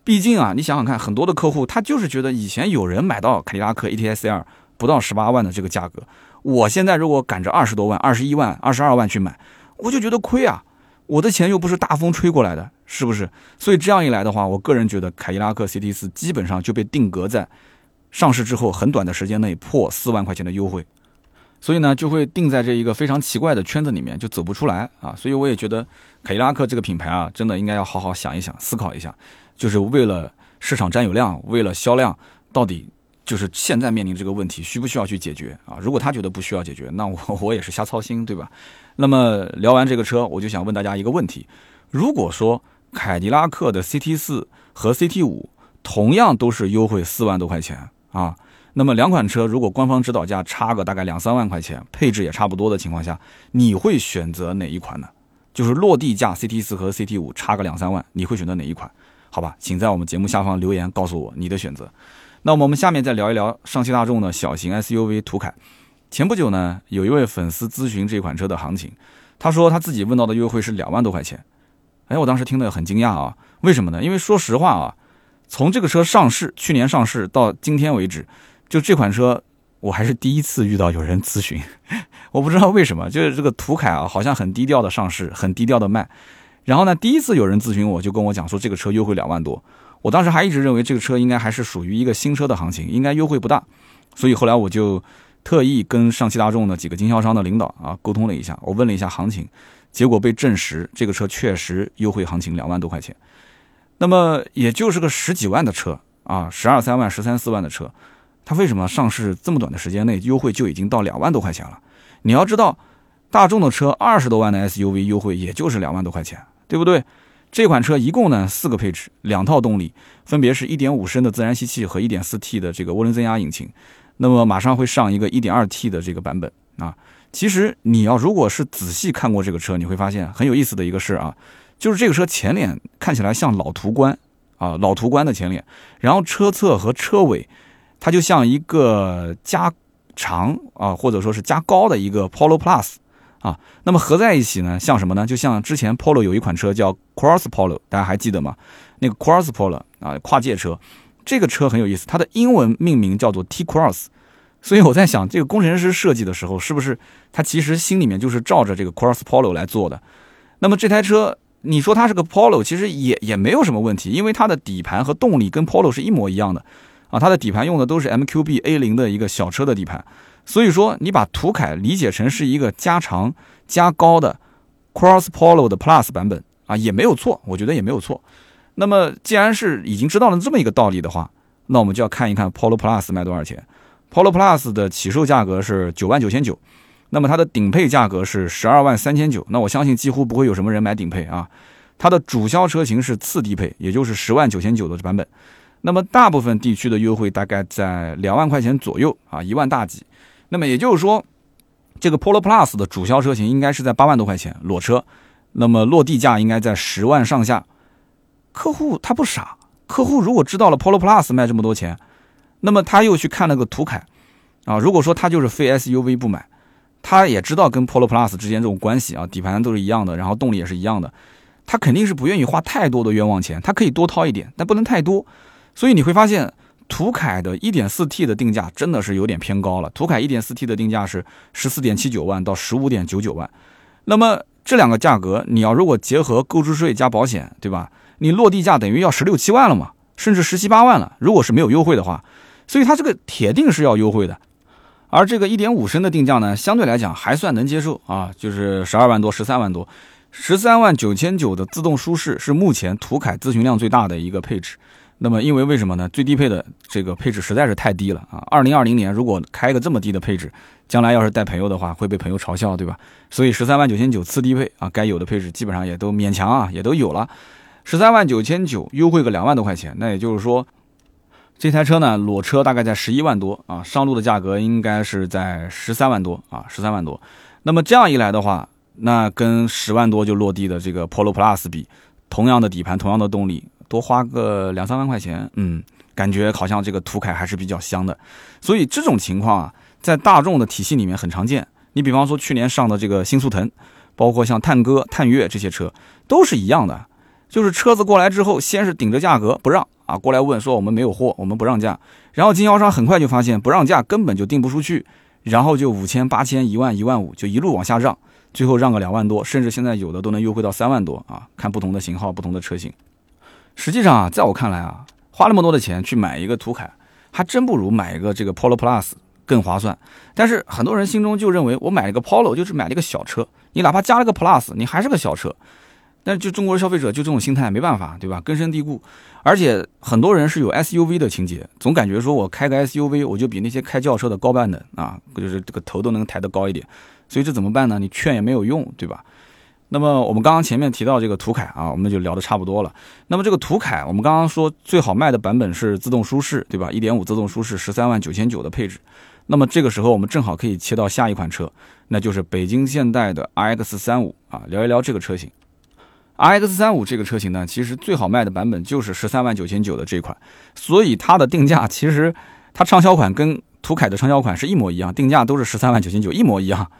[0.02, 4.46] 毕竟啊，你想想看，很多的客户他就是觉得以前有人买到凯迪拉克 ATS L
[4.78, 6.02] 不到十八万的这个价格，
[6.48, 9.38] 我现在如果赶着二十多万、二十一万、二十二万去买，
[9.76, 10.64] 我就觉得亏啊！
[11.04, 13.28] 我的钱又不是大风吹过来的，是不是？
[13.58, 17.46] 所以这样一来的话，我个人觉得凯迪拉克 CT 四基本上就被定格在
[18.10, 20.86] 上市之后很短的时间内破四万块钱的优惠。
[21.60, 25.14] 所以呢，就会定在这一个非常奇怪的圈子里面，就走不出来啊！
[25.14, 25.86] 所以我也觉得
[26.22, 29.14] 凯迪拉克这个品牌啊，真的应该要好好想一想、思考一下，
[29.54, 32.18] 就是为了市场占有量，为了销量，
[32.54, 32.88] 到底
[33.28, 35.76] 就是现在面临这个问题，需不需要去解决啊？
[35.78, 38.50] 如果他觉得不需要解决，那我我也是瞎操心，对吧？
[38.96, 41.46] 那么聊完这个车，我就想问大家一个问题：
[41.90, 42.64] 如果说
[42.94, 45.50] 凯迪拉克的 CT 四和 CT 五
[45.82, 48.34] 同样都是优惠四万多块钱啊？
[48.72, 53.20] 那么两款车如果官方指导价差个大概两三万块钱，配置也差不多的情况下，
[53.52, 55.06] 你会选择哪一款呢？
[55.52, 58.90] 就是落地价 CT 四和 CT 五差个两三万，你会选择哪一款？
[59.28, 61.92] 好吧，请在我们节目下方留言告诉我你的选择。
[62.48, 65.52] 那么我们下面再聊一聊上汽大众的小型 SUV 途凯。
[66.10, 68.90] 前不久呢，有一位粉丝咨询这款车的行情，
[69.38, 71.44] 他说他自己问到的优惠是两万多块钱。
[72.06, 74.02] 哎，我当时听得很惊讶啊，为什么呢？
[74.02, 74.96] 因为说实话啊，
[75.46, 78.26] 从这个车上市，去年上市到今天为止。
[78.66, 79.42] 就这款车，
[79.80, 81.60] 我还是第一次遇到有人咨询，
[82.32, 86.08] 我不知道为什么，就是这个途凯啊，好像很低调的上市，很低调的卖。
[86.64, 89.62] 然后呢，第一次有人咨询我，就跟我讲说这个车优惠两万多。
[90.02, 93.62] 我当时还一直认为这个车应该还是属于一个新车的行情，应该优惠不大。
[94.14, 95.02] 所以后来我就
[95.44, 99.48] 特意跟上汽大众的几个经销商的领导啊沟通了一下，我问了一下行情，
[99.90, 103.14] 结果被证实这个车确实优惠行情两万多块钱。
[103.98, 106.00] 那么也就是个十几万的车。
[106.24, 107.90] 啊，十二三万、十三四万的车，
[108.44, 111.80] 它为什么上市这么短的时间内优惠就已经到两万多块钱了？
[112.20, 112.76] 你要知道，
[113.30, 117.02] 大众的车二十多万的 SUV 优惠也就是两万多块钱，对不对？
[117.50, 119.92] 这款车一共呢四个配置，两套动力，
[120.24, 123.68] 分别是一点五升的自然吸气和一点四 T 的这个涡轮增压引擎。
[124.18, 126.94] 那么马上会上一个一点二 T 的这个版本啊。
[127.32, 131.36] 其实你要如果是仔细看过这个车，你会发现很有意思的一个事啊，
[131.78, 134.18] 就是这个车前脸看起来像老途观
[134.56, 135.64] 啊，老途观的前脸，
[136.00, 137.48] 然后车侧和车尾，
[138.00, 139.72] 它就像一个加
[140.16, 142.96] 长啊，或者说是加高的一个 Polo Plus。
[143.40, 145.26] 啊，那么合在一起呢，像什么呢？
[145.26, 148.56] 就像之前 Polo 有一款车叫 Cross Polo，大家还记得吗？
[148.98, 150.78] 那个 Cross Polo 啊，跨界车，
[151.24, 154.06] 这个车很有意思，它的英文命名叫做 T Cross，
[154.60, 156.98] 所以我在想，这个工程师设计的时候，是不是
[157.30, 160.02] 他其实心里面就是照着这个 Cross Polo 来做的？
[160.58, 166.64] 那么这台车，你说它是个 Polo，其实也也没有什么问题，因为它的底盘和动力跟 Polo 是一模一样的
[167.10, 170.04] 啊，它的底盘用的都是 MQB A 零的一个小车的底盘。
[170.48, 173.34] 所以说，你把途凯理解成是一个加长
[173.66, 174.40] 加高的
[174.94, 178.22] Cross Polo 的 Plus 版本啊，也没有错，我觉得也没有错。
[178.76, 181.30] 那么，既然是已经知道了这么一个道理的话，
[181.66, 183.62] 那我们就要看一看 Polo Plus 卖多少钱。
[184.10, 186.58] Polo Plus 的起售价格是九万九千九，
[187.10, 189.46] 那么它的顶配价格是十二万三千九。
[189.50, 191.46] 那我相信几乎不会有什么人买顶配啊。
[191.98, 195.26] 它的主销车型是次低配，也就是十万九千九的版本。
[195.82, 200.02] 那么大部分地区的优惠大概在两万块钱左右啊，一万大几。
[200.50, 201.24] 那么也就是说，
[202.00, 205.04] 这个 Polo Plus 的主销车型应该是在八万多块钱裸车，
[205.52, 207.64] 那么落地价应该在十万上下。
[208.52, 209.56] 客户他不傻，
[209.86, 211.98] 客户如果知道了 Polo Plus 卖这么多钱，
[212.60, 214.04] 那么他又去看那个途凯
[214.64, 216.46] 啊，如果说他就是非 SUV 不买，
[217.02, 221.12] 他也知道跟 Polo Plus 之间这种关系啊，底盘都是一样的，然后动力也是一样的，
[221.66, 225.26] 他肯定是不愿意花太多的冤枉钱，他可以多掏一点，但不能太多。
[225.74, 226.52] 所以你会发现。
[226.88, 229.90] 途凯的 1.4T 的定价真的是有点偏高了。
[229.90, 231.24] 途凯 1.4T 的定价是
[231.54, 233.48] 14.79万到15.99万，
[234.06, 237.90] 那么这两个价格，你要如果结合购置税加保险，对吧？
[238.18, 241.16] 你落地价等于要十六七万了嘛，甚至十七八万了。
[241.20, 242.24] 如果是没有优惠的话，
[242.66, 244.36] 所以它这个铁定是要优惠的。
[245.10, 249.88] 而这个1.5升的定价呢，相对来讲还算能接受啊，就是十二万多、十三万多，
[250.30, 254.76] 十三万九千九的自动舒适是目前途凯咨询量最大的一个配置。
[255.20, 256.08] 那么，因为为什么呢？
[256.10, 258.38] 最低配的这个配置实在是太低了啊！
[258.52, 260.52] 二零二零年如果开个这么低的配置，
[260.86, 262.96] 将来要是带朋友的话，会被朋友嘲笑，对吧？
[263.28, 267.28] 所以十三万九千九次低配啊，该有的配置基本上也都勉强啊，也都有了。
[267.82, 270.64] 十三万九千九优惠个两万多块钱，那也就是说，
[271.58, 277.20] 这台车呢裸车大概在十一万多啊，上路的价格应该是在十三万多啊，十三万多。
[277.64, 281.88] 那么这样一来的话，那跟十万多就落地的这个 Polo Plus 比，
[282.30, 283.64] 同样的底盘，同样的动力。
[283.88, 285.82] 多花个两三万块钱，嗯，
[286.14, 288.16] 感觉好像这个途凯还是比较香的，
[288.60, 291.66] 所以这种情况啊，在大众的体系里面很常见。
[291.94, 293.70] 你比方说去年上的这个新速腾，
[294.14, 295.92] 包括像探歌、探岳这些车，
[296.28, 297.06] 都是一样的，
[297.48, 301.98] 就是车子过来之后，先是顶着价格不让啊，过来问说我们没有货，我们不让价，
[302.32, 305.04] 然后经销商很快就发现不让价根本就定不出去，
[305.42, 308.16] 然后就五千、八千、一万、一万五就一路往下让，
[308.52, 312.92] 最后让个两万多，甚至现在有的都能优惠到三万多啊，看不同的型号、不同的车型。
[313.80, 316.90] 实际上啊，在我看来啊，花那么多的钱去买一个途凯，
[317.30, 319.12] 还真不如买一个这个 Polo Plus
[319.46, 319.96] 更划算。
[320.34, 325.54] 但是很多人心中就认为，我买了个 Polo 就是买了个小车，你哪怕加了个 Plus，你还是个小车。
[326.24, 328.40] 但是就中国消费者就这种心态，没办法，对吧？
[328.40, 329.00] 根深蒂固。
[329.44, 336.84] 而且很多人是有 SUV 的情节，总感觉说我开个 SUV，我就比那些开轿车的高半等啊，就是这个头都能抬得高一点。
[337.28, 338.00] 所以这怎么办呢？
[338.00, 339.24] 你劝也没有用，对吧？
[339.90, 342.94] 那么我们刚刚前面提到这个途凯啊，我们就聊得差不多了。
[343.28, 346.90] 那么这个途凯，我们刚刚说最好卖的版本是自动舒适，对吧？
[346.90, 348.98] 一点五自动舒适，十三万九千九的配置。
[349.46, 351.72] 那么这个时候我们正好可以切到下一款车，
[352.08, 355.50] 那就是北京现代的 RX 三五啊，聊一聊这个车型。
[356.36, 360.36] RX 三五这个车型呢，其实最好卖的版本就是十三万九千九的这款，
[360.74, 362.34] 所以它的定价其实
[362.74, 366.90] 它畅销款跟途凯的畅销款是一模一样，定价都是十三万九千九，一模一样。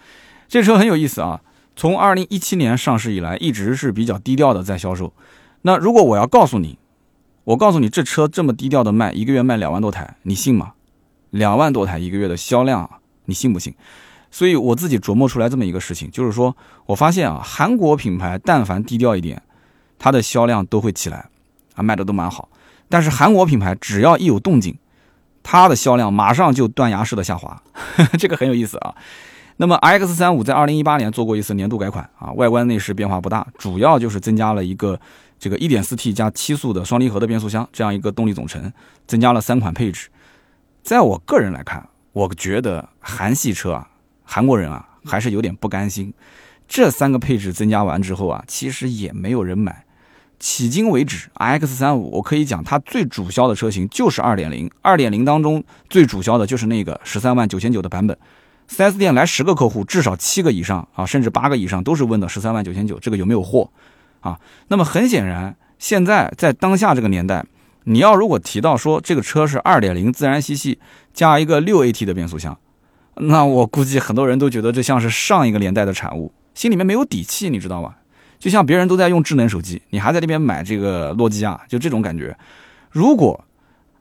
[0.49, 1.39] 这车很有意思啊。
[1.79, 5.13] 从二零一七年上市以来，一直是比较低调的在销售。
[5.63, 6.77] 那如果我要告诉你，
[7.45, 10.73] 我告诉你这车这么低调的卖，一个月卖两万多台，你信吗？
[11.31, 12.91] 两万多台一个月的销量，
[13.27, 13.73] 你信不信？
[14.29, 19.41] 所以我自己琢磨出来这么一个事情，就是说我发现啊，韩国品牌但凡低调一点，
[20.01, 21.29] 它的销量都会起来，
[21.77, 22.49] 啊，卖的都蛮好。
[22.89, 24.77] 但是韩国品牌只要一有动静，
[25.45, 27.63] 它的销量马上就断崖式的下滑，
[28.19, 28.97] 这个很有意思啊。
[29.61, 34.99] 那么 X 三五在二零一八年做过一次年度改款啊，外观内饰变化不大，主要就是增加了一个
[35.37, 38.73] 这个 1.4T 加七速的双离合的变速箱这样一个动力总成，
[39.09, 40.09] 增加了三款配置。
[40.85, 43.89] 在我个人来看，我觉得韩系车啊，
[44.23, 46.15] 韩国人啊还是有点不甘心。
[46.69, 49.85] 这三个配置增加完之后啊，其实也没有人买。
[50.39, 58.17] 迄今为止，X35 我可以讲它最主销的车型就是2.0，2.0当中最主销的就是那个十三万九千九的版本。
[58.69, 63.71] 4S 店来十个客户，至少七个以上啊，甚至八个以上都是问的十三万九千九，这个有没有货
[64.21, 64.39] 啊？
[64.69, 67.45] 那么很显然，现在在当下这个年代，
[67.85, 70.79] 你要如果提到说这个车是2.0自然吸气
[71.15, 72.59] 加一个 6AT 的变速箱，
[73.17, 77.95] 那我估计很多人都觉得这像是上一个年代的产物，心里面没有底气，你知道吗？
[78.39, 82.37] 就像别人都在用智能手机，你还在那边买这个诺基亚，就这种感觉。
[82.91, 83.45] 如果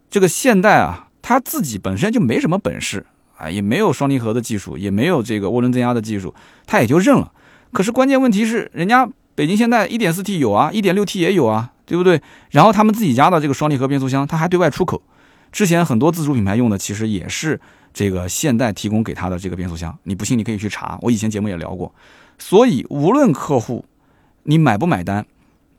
[0.09, 3.05] 这个现代啊，它自己本身就没什么本事
[3.37, 6.33] 啊，也没有双离合的技术，也没有这个涡轮增压的技术，
[6.65, 7.31] 他也就认了。
[7.71, 12.21] 可是关键问题是，人家北京现代 1.4T 有啊，1.6T 也有啊，对不对？
[12.51, 15.01] 然后他们自己家的这个双离合变速箱，它还对外出口。
[15.51, 17.59] 之前很多自主品牌用的其实也是
[17.93, 19.97] 这个现代提供给他的这个变速箱。
[20.03, 21.93] 你不信，你可以去查，我以前节目也聊过。
[22.37, 23.85] 所以无论客户。
[24.49, 25.25] 你买不买单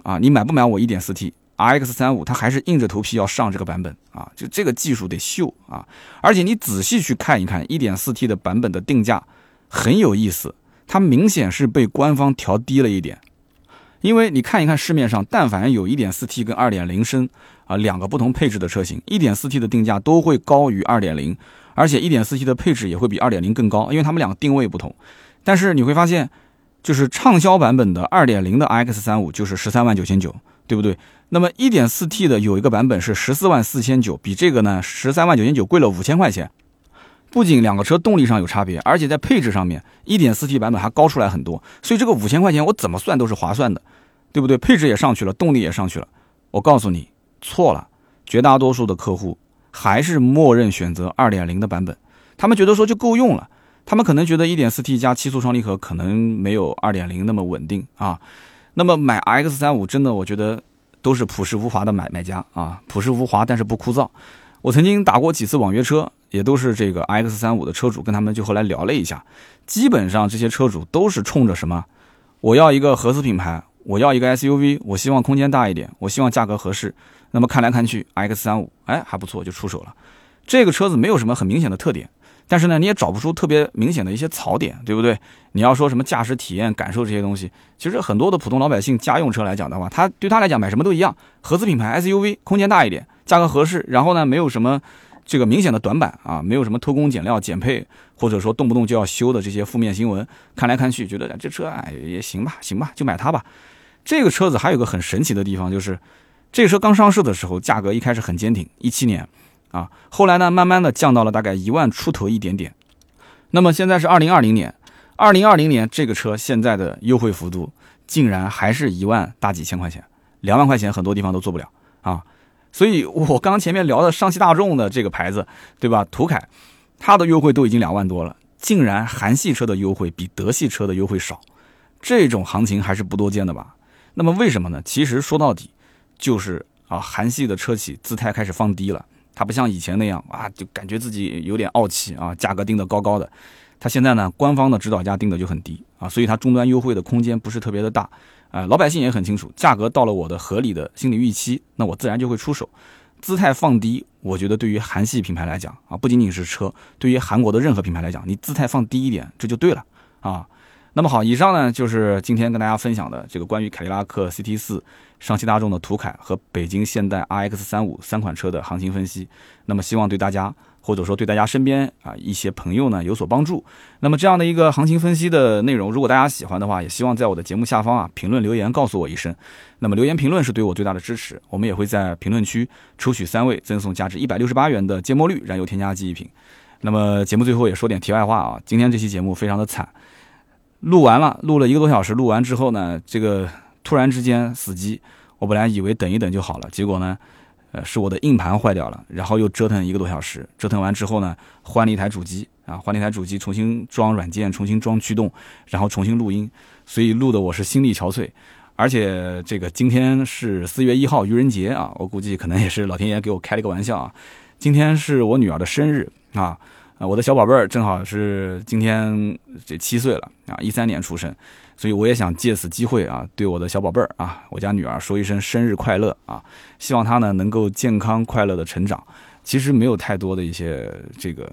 [0.02, 0.18] 啊？
[0.18, 2.24] 你买不买我 1.4T RX35？
[2.24, 4.30] 它还是硬着头皮要上这个版本啊！
[4.34, 5.86] 就这个技术得秀啊！
[6.22, 9.22] 而且你仔细去看一看 1.4T 的版本的定价，
[9.68, 10.54] 很有意思，
[10.86, 13.18] 它明显是被官方调低了一点。
[14.00, 17.28] 因为你看一看市面上，但凡有 1.4T 跟2.0升
[17.66, 21.36] 啊两个不同配置的车型，1.4T 的定价都会高于2.0，
[21.74, 24.94] 而且 1.4T 的配置也会比2.0更高，因为它们两个定位不同。
[25.42, 26.30] 但是你会发现。
[26.80, 30.34] 就是畅销版本的二点零的 X 三五就是十三万九千九，
[30.68, 30.96] 对不对？
[31.30, 36.50] 那么一点四 T 的有一个版本是十四万四千九，比这个呢十三万九千九贵了五千块钱。
[37.30, 41.62] 不仅两个车动力上有差别，而且在配置上面，一点四 T 版本还高出来很多。
[41.82, 43.82] 所以这个五千块钱我怎么算都是划算的，
[44.32, 44.56] 对不对？
[44.56, 46.06] 配置也上去了，动力也上去了。
[46.52, 47.10] 我告诉你
[47.42, 47.88] 错了，
[48.24, 49.36] 绝大多数的客户
[49.70, 51.96] 还是默认选择二点零的版本，
[52.38, 53.50] 他们觉得说就够用了。
[53.84, 58.20] 他们可能觉得 1.4T 加七速双离合可能没有2.0那么稳定啊，
[58.78, 60.62] 那么买 X35 真的我觉得
[61.02, 64.08] 都是朴实无华的买买家啊，朴实无华但是不枯燥。
[64.62, 69.24] 我曾经打过几次网约车，也都是这个 X35 的车主，跟他们就后来聊了一下，
[69.66, 71.84] 基本上这些车主都是冲着什么，
[72.40, 76.94] 我要一个合资品牌，我要一个 SUV，我希望空间大一点，我希望价格合适。
[77.32, 79.92] 那么看来看去，X35 哎还不错，就出手了。
[80.46, 82.08] 这个车子没有什么很明显的特点。
[82.48, 85.16] 但是呢，你也找不出特别明显的一些槽点，对不对？
[85.52, 94.80] 你要说什么驾驶体验、感受这些东西，其实很多的普通老百姓家用车来讲的话，他对他来讲买什么都一样，合资品牌 SUV，空间大一点，价格合适，然后呢，没有什么
[95.26, 100.26] 这个明显的短板啊，没有什么偷工减料、减配，或者说动不动就要修的这些负面新闻。
[100.56, 103.44] 看来看去，觉得这车哎也行吧，行吧，就买它吧。
[104.04, 105.98] 这个车子还有个很神奇的地方，就是
[106.50, 109.28] 这个车刚上市的时候，价格一开始很坚挺，一七年。
[109.70, 112.74] 啊，后来呢，慢慢的降到了大概一万出头一点点。
[113.50, 114.74] 那么现在是二零二零年，
[115.16, 117.72] 二零二零年这个车现在的优惠幅度
[118.06, 120.04] 竟然还是一万大几千块钱，
[120.40, 121.68] 两万块钱很多地方都做不了
[122.02, 122.22] 啊。
[122.70, 125.46] 所以我刚前面聊的上汽大众的这个牌子，
[125.80, 126.06] 对吧？
[126.10, 126.48] 途凯，
[126.98, 131.40] 它的优惠都已经两万多了，竟然韩系车的优惠比德系车的优惠少，
[132.00, 133.74] 这种行情还是不多见的吧？
[134.14, 134.82] 那么为什么呢？
[134.84, 135.70] 其实说到底，
[136.18, 139.06] 就是啊，韩系的车企姿态开始放低了。
[139.38, 143.30] 它不像以前那样啊，就感觉自己有点傲气啊，价格定得高高的。
[143.78, 148.10] 它现在呢，官方的指导价定的就很低啊，所以它终端优惠的空间不是特别的大
[148.50, 148.66] 啊。
[148.66, 152.68] 老百姓也很清楚，价格到了我的合理的心理预期，那我自然就会出手。
[153.20, 159.84] 姿态放低，我觉得对于韩系品牌来讲啊，不仅仅是车，对于韩国的任何品牌来讲，你姿态放低一点，这就对了
[160.18, 160.44] 啊。
[160.94, 164.82] 那么好，以上呢就是今天跟大家分享的这个关于凯迪拉克 CT 四。
[165.20, 169.28] 上汽大众的途凯和北京现代 RX 三五三款车的行情分析，
[169.66, 173.64] 那么希望对大家或者说对大家身边啊一些朋友呢有所帮助。
[174.00, 179.34] 那么这样的一个行情分析的内容，如果大家喜欢的话，也希望在我的节目下方啊评论留言告诉我一声。
[179.80, 181.40] 那么留言评论是对我最大的支持。
[181.50, 186.28] 我们也会在评论区抽取三位赠送价值一百六十八元的芥末绿燃油添加剂一瓶。
[186.82, 189.88] 那么节目最后也说点题外话啊，今天这期节目非常的惨，
[190.80, 193.48] 录完了，录了一个多小时，录完之后呢，这个。
[193.82, 195.00] 突然之间死机，
[195.38, 197.16] 我本来以为等一等就好了，结果呢，
[197.72, 205.32] 呃，是我的硬盘坏掉了，然后又折腾一个多小时，折腾完之后呢，换了一台主机啊，换了一台主机，重新装软件，重新装驱动，
[205.66, 206.50] 然后重新录音，
[206.84, 208.28] 所以录的我是心力憔悴，
[208.76, 214.14] 而且这个今天是四月一号愚人节啊，我估计可能也是老天爷给我开了个玩笑啊，
[214.58, 216.58] 今天是我女儿的生日啊，
[216.98, 221.32] 啊，我的小宝贝儿正好是今天这七岁了啊，一三年出生，
[221.76, 226.42] 所以我也想借此机会啊，对我的小宝贝儿啊，我家女儿说一声生日快乐啊，
[226.80, 229.00] 希望她呢能够健康快乐的成长。
[229.44, 231.50] 其实没有太多的一些这个，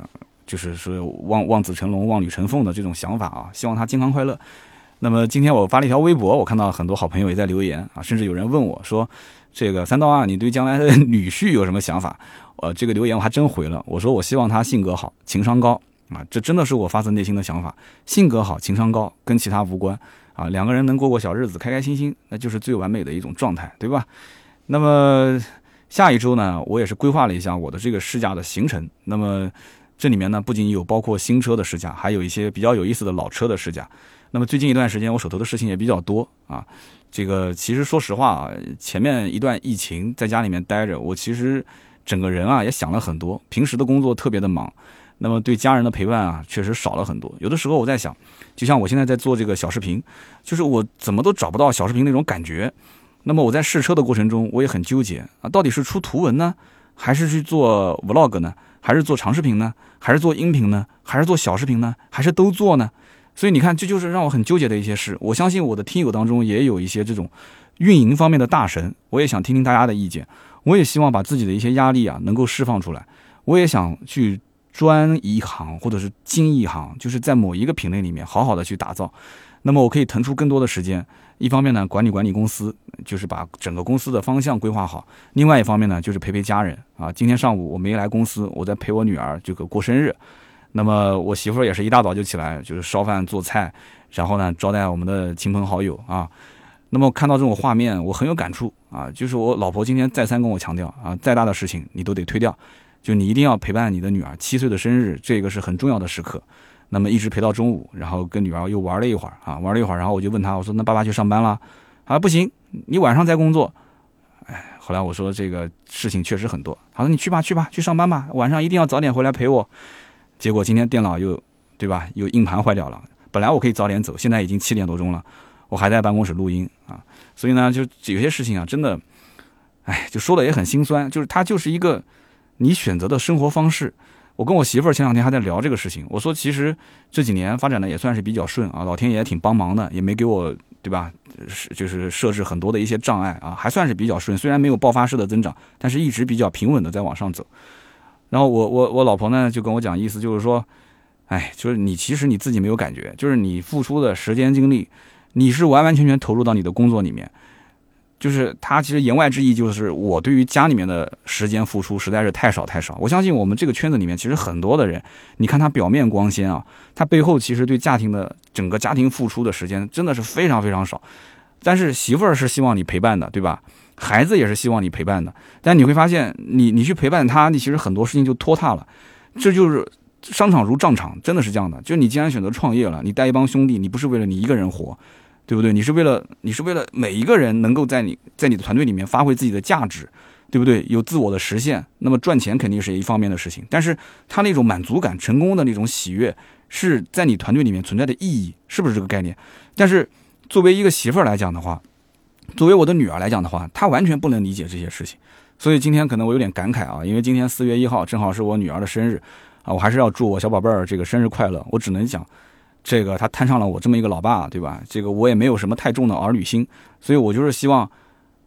[0.47, 4.37] 就是说望望子成龙、望女成凤的这种想法啊，希望她健康快乐。
[4.99, 9.07] 那么今天我发了一条微博，我看到很多好朋友也在留言啊，甚至有人问我说
[9.53, 12.17] ：“这个三刀啊，你对将来的女婿有什么想法？”
[12.57, 15.79] 呃，这个留言我还真回了，我说我希望他性格好，情商高
[16.09, 17.75] 啊，这真的是我发自内心的想法。
[18.05, 19.97] 性格好，情商高，跟其他无关
[20.33, 24.05] 啊，两个人能过过小日子，开开心心，那就是最完美的一种状态，对吧？
[24.67, 25.39] 那么
[25.89, 28.89] 下一周呢，我也是规划了一下我的这个试驾的行程。
[29.03, 29.51] 那么
[29.97, 33.87] 这里面呢，不仅有包括新车的试驾，还有一些比较有意思的老车的试驾。
[34.31, 36.65] 那么最近一段时间，我手头的事情也比较多啊。
[37.09, 41.65] 这个其实说实话啊，前面一段疫情在家里面待着，我其实
[42.05, 43.41] 整个人啊也想了很多。
[43.49, 44.71] 平时的工作特别的忙，
[45.17, 47.33] 那么对家人的陪伴啊确实少了很多。
[47.39, 48.15] 有的时候我在想，
[48.55, 50.01] 就像我现在在做这个小视频，
[50.43, 52.71] 就是我怎么都找不到小视频那种感觉。
[53.23, 56.53] 那么我在试车的过程中，我也很纠结啊，到底是出图文呢，
[56.93, 62.91] 还是去做 vlog 呢，还是做长视频呢，还是做音频呢，还是做小视频呢，还是都做呢？
[63.33, 65.17] 所以你看，这就是让我很纠结的一些事。
[65.19, 67.29] 我相信我的听友当中也有一些这种
[67.77, 70.27] 运营方面的大神，我也想听听大家的意见。
[70.63, 73.05] 我也希望把自己的一些压力啊能够释放出来。
[73.43, 74.39] 我也想去
[74.73, 79.13] 专一行或者是精一行，就是在某一个品类里面好好的去打造。
[79.61, 81.05] 那么我可以腾出更多的时间，
[81.37, 87.11] 一方面呢管理管理公司，就是把整个公司的方向规划好；另外一方面呢就是陪陪家人啊。
[87.11, 90.15] 今天上午我没来公司，我在陪我女儿这个过生日。
[90.71, 93.71] 那么我媳妇儿也是一大早就起来，就是烧饭做菜，
[94.11, 96.27] 然后呢招待我们的亲朋好友啊。
[96.89, 99.11] 那么看到这种画面，我很有感触啊。
[99.11, 102.57] 就是我老婆今天再三跟我强调啊，再大的事情你都得推掉，
[103.01, 106.41] 就你一定要陪伴你的女儿七岁的生日，这个是很重要的时刻。
[106.89, 111.59] 那么一直陪到中午，然后跟女儿又玩了一会儿啊，玩了一会儿，然后我就问她，我说那爸爸去上班了？
[112.05, 112.49] 啊，不行，
[112.85, 113.73] 你晚上再工作。
[114.45, 119.67] 哎，后来我说这个事情确实很多，他说你去吧去吧去上班吧，晚上一定要早点回来陪我。
[120.37, 121.41] 结果今天电脑又，
[121.77, 122.07] 对吧？
[122.13, 123.01] 又硬盘坏掉了。
[123.31, 125.25] 本来我可以早点走，现在已经七点多钟了，
[125.69, 127.03] 我还在办公室录音啊。
[127.35, 127.81] 所以呢，就
[128.13, 128.99] 有些事情啊，真的，
[129.83, 131.09] 哎，就说的也很心酸。
[131.09, 132.03] 就是它就是一个
[132.57, 133.93] 你选择的生活方式。
[134.35, 136.05] 我跟我媳妇儿前两天还在聊这个事情。
[136.09, 136.75] 我说，其实
[137.09, 141.09] 这几年发展的也算是比较顺啊，老天爷挺帮忙的，也没给我，对吧？
[141.47, 144.37] 是就是设置很多的一些障碍啊，还算是比较顺。
[144.37, 147.47] 虽然没有爆发式的增长，但是一直比较平稳的在往上走。
[148.29, 150.65] 然后我我我老婆呢就跟我讲，意思就是说，
[151.27, 154.85] 哎，就是你其实你自己没有感觉，就是你付出的时间精力，
[155.37, 157.29] 你是完完全全投入到你的工作里面，
[158.19, 162.97] 就是他其实言外之意就是我对于家里面的时间付出实在是太少太少。
[162.99, 165.01] 我相信我们这个圈子里面其实很多的人，
[165.37, 166.65] 你看他表面光鲜啊，
[166.95, 171.01] 他背后其实对家庭的整个家庭付出的时间真的是非常非常少。
[171.61, 173.61] 但是媳妇儿是希望你陪伴的，对吧？
[173.97, 178.85] 孩子也是希望你陪伴的，但你会发现，你你去陪伴他，你其实很多事情就拖沓了。
[179.37, 179.85] 这就是
[180.21, 181.81] 商场如战场，真的是这样的。
[181.81, 184.97] 就你既然选择创业了，你带一帮兄弟，你不是为了你一个人活，
[185.45, 185.71] 对不对？
[185.71, 190.09] 你是为了你是为了每一个人能够在你在你的团队里面发挥自己的价值，
[190.51, 190.85] 对不对？
[190.89, 191.85] 有自我的实现。
[191.99, 196.35] 那么赚钱肯定是一方面的事情，但是他那种满足感、成功的那种喜悦，
[196.69, 199.35] 是在你团队里面存在的意义，是不是这个概念？
[199.75, 200.09] 但是
[200.49, 201.81] 作为一个媳妇儿来讲的话。
[202.55, 205.17] 作为我的女儿来讲的话，她完全不能理解这些事情，
[205.57, 209.19] 所以今天可能我有点感慨啊，因为今天四月一号正好是我女儿的生日
[209.63, 211.65] 啊，我还是要祝我小宝贝儿这个生日快乐。
[211.71, 212.23] 我只能讲，
[212.85, 214.79] 这个他摊上了我这么一个老爸，对吧？
[214.87, 216.65] 这个我也没有什么太重的儿女心，
[217.01, 217.89] 所以我就是希望，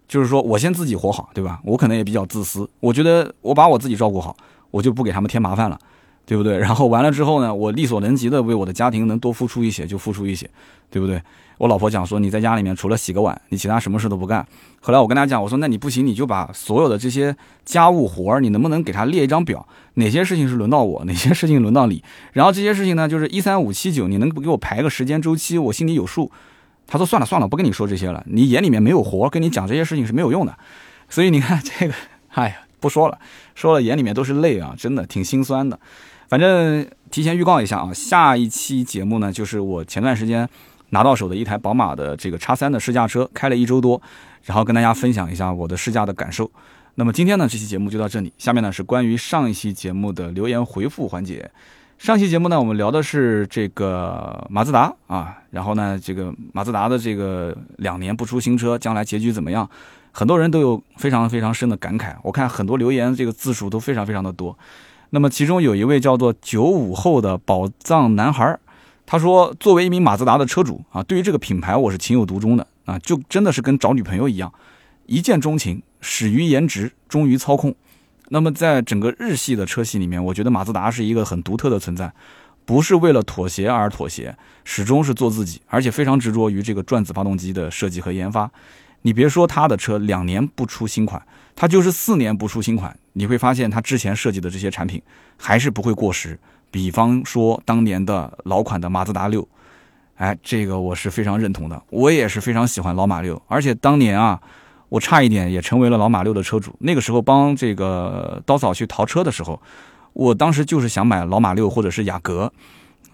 [0.07, 1.61] 就是说我先自己活好，对吧？
[1.65, 4.37] 我可能也比较自私，我觉得我把我自己照顾好，
[4.71, 5.77] 我就不给他们添麻烦了。
[6.29, 6.59] 对不对？
[6.59, 10.47] 然后完了之后呢，我力所能及的为我的家庭能多付出一些就付出一些，
[10.91, 11.19] 对不对？
[11.57, 14.47] 我老婆讲说你在家里面除了洗个碗，你其他什么事都不干。
[14.83, 19.67] 后来我跟她讲，我说那你不行，你就把所有的这些家务活儿，你能不能给她列一张表？
[19.95, 22.05] 哪些事情是轮到我， 哪些事情轮到你？
[22.35, 25.57] 然后这些事情呢，就是一三五七九，你能不给我排个时间周期？
[25.57, 26.31] 我心里有数。
[26.87, 28.23] 她说算了算了，不跟你说这些了。
[28.27, 30.55] 你眼里面没有活，跟你讲这些事情是没有用的。
[31.09, 31.95] 所以你看这个，
[32.35, 33.19] 哎呀，不说了，
[33.55, 35.81] 说了眼里面都是泪啊，真的挺心酸的。
[36.29, 40.47] 反正提前预告一下啊，下一期节目呢，就是我前段时间
[40.91, 44.01] 拿到手的一台宝马的这个叉三的试驾车，开了一周多，
[44.45, 46.51] 然后跟大家分享一下我的试驾的感受。
[46.97, 51.51] 那么今天呢，这期节目就到这里，下面呢是关于上一期节目的留言回复环节。
[51.97, 59.69] 上期节目呢，我们聊的是这个马自达啊，然后呢，这个马自达的这个两年不出新车，将来结局怎么样？
[60.13, 62.15] 很多人都有非常非常深的感慨。
[62.23, 64.57] 我看很多留言这个字数都非常非常的多。
[65.11, 68.59] 那么其中有一位叫做九五后的宝藏男孩，
[69.07, 74.53] 他说，作为一名马自达的车主啊，对于这个品牌我是情有独钟的啊，就真的是跟找女朋友一样，
[75.07, 77.75] 一见钟情，始于颜值，终于操控。
[78.29, 82.13] 那么在整个日系的车系里面，我觉得马自达是一个很独特的存在，
[82.67, 88.51] 不是为了妥协而妥协，始终是做自己，而且非常执着于这个转子发动机的设计和研发。
[89.01, 91.23] 你别说他的车两年不出新款，
[91.59, 92.97] 他就是四年不出新款。
[93.15, 95.03] 你会发现，他之前设计的这些产品
[95.37, 96.39] 还是不会过时。
[96.71, 99.47] 比方说，当年的老款的马自达六，
[100.15, 101.83] 哎，这个我是非常认同的。
[101.91, 104.41] 我也是非常喜欢老马六，而且当年啊，
[104.89, 106.77] 我差一点也成为了老马六的车主。
[106.79, 109.61] 那个时候帮这个刀嫂去淘车的时候，
[110.13, 112.53] 我当时就是想买老马六或者是雅阁，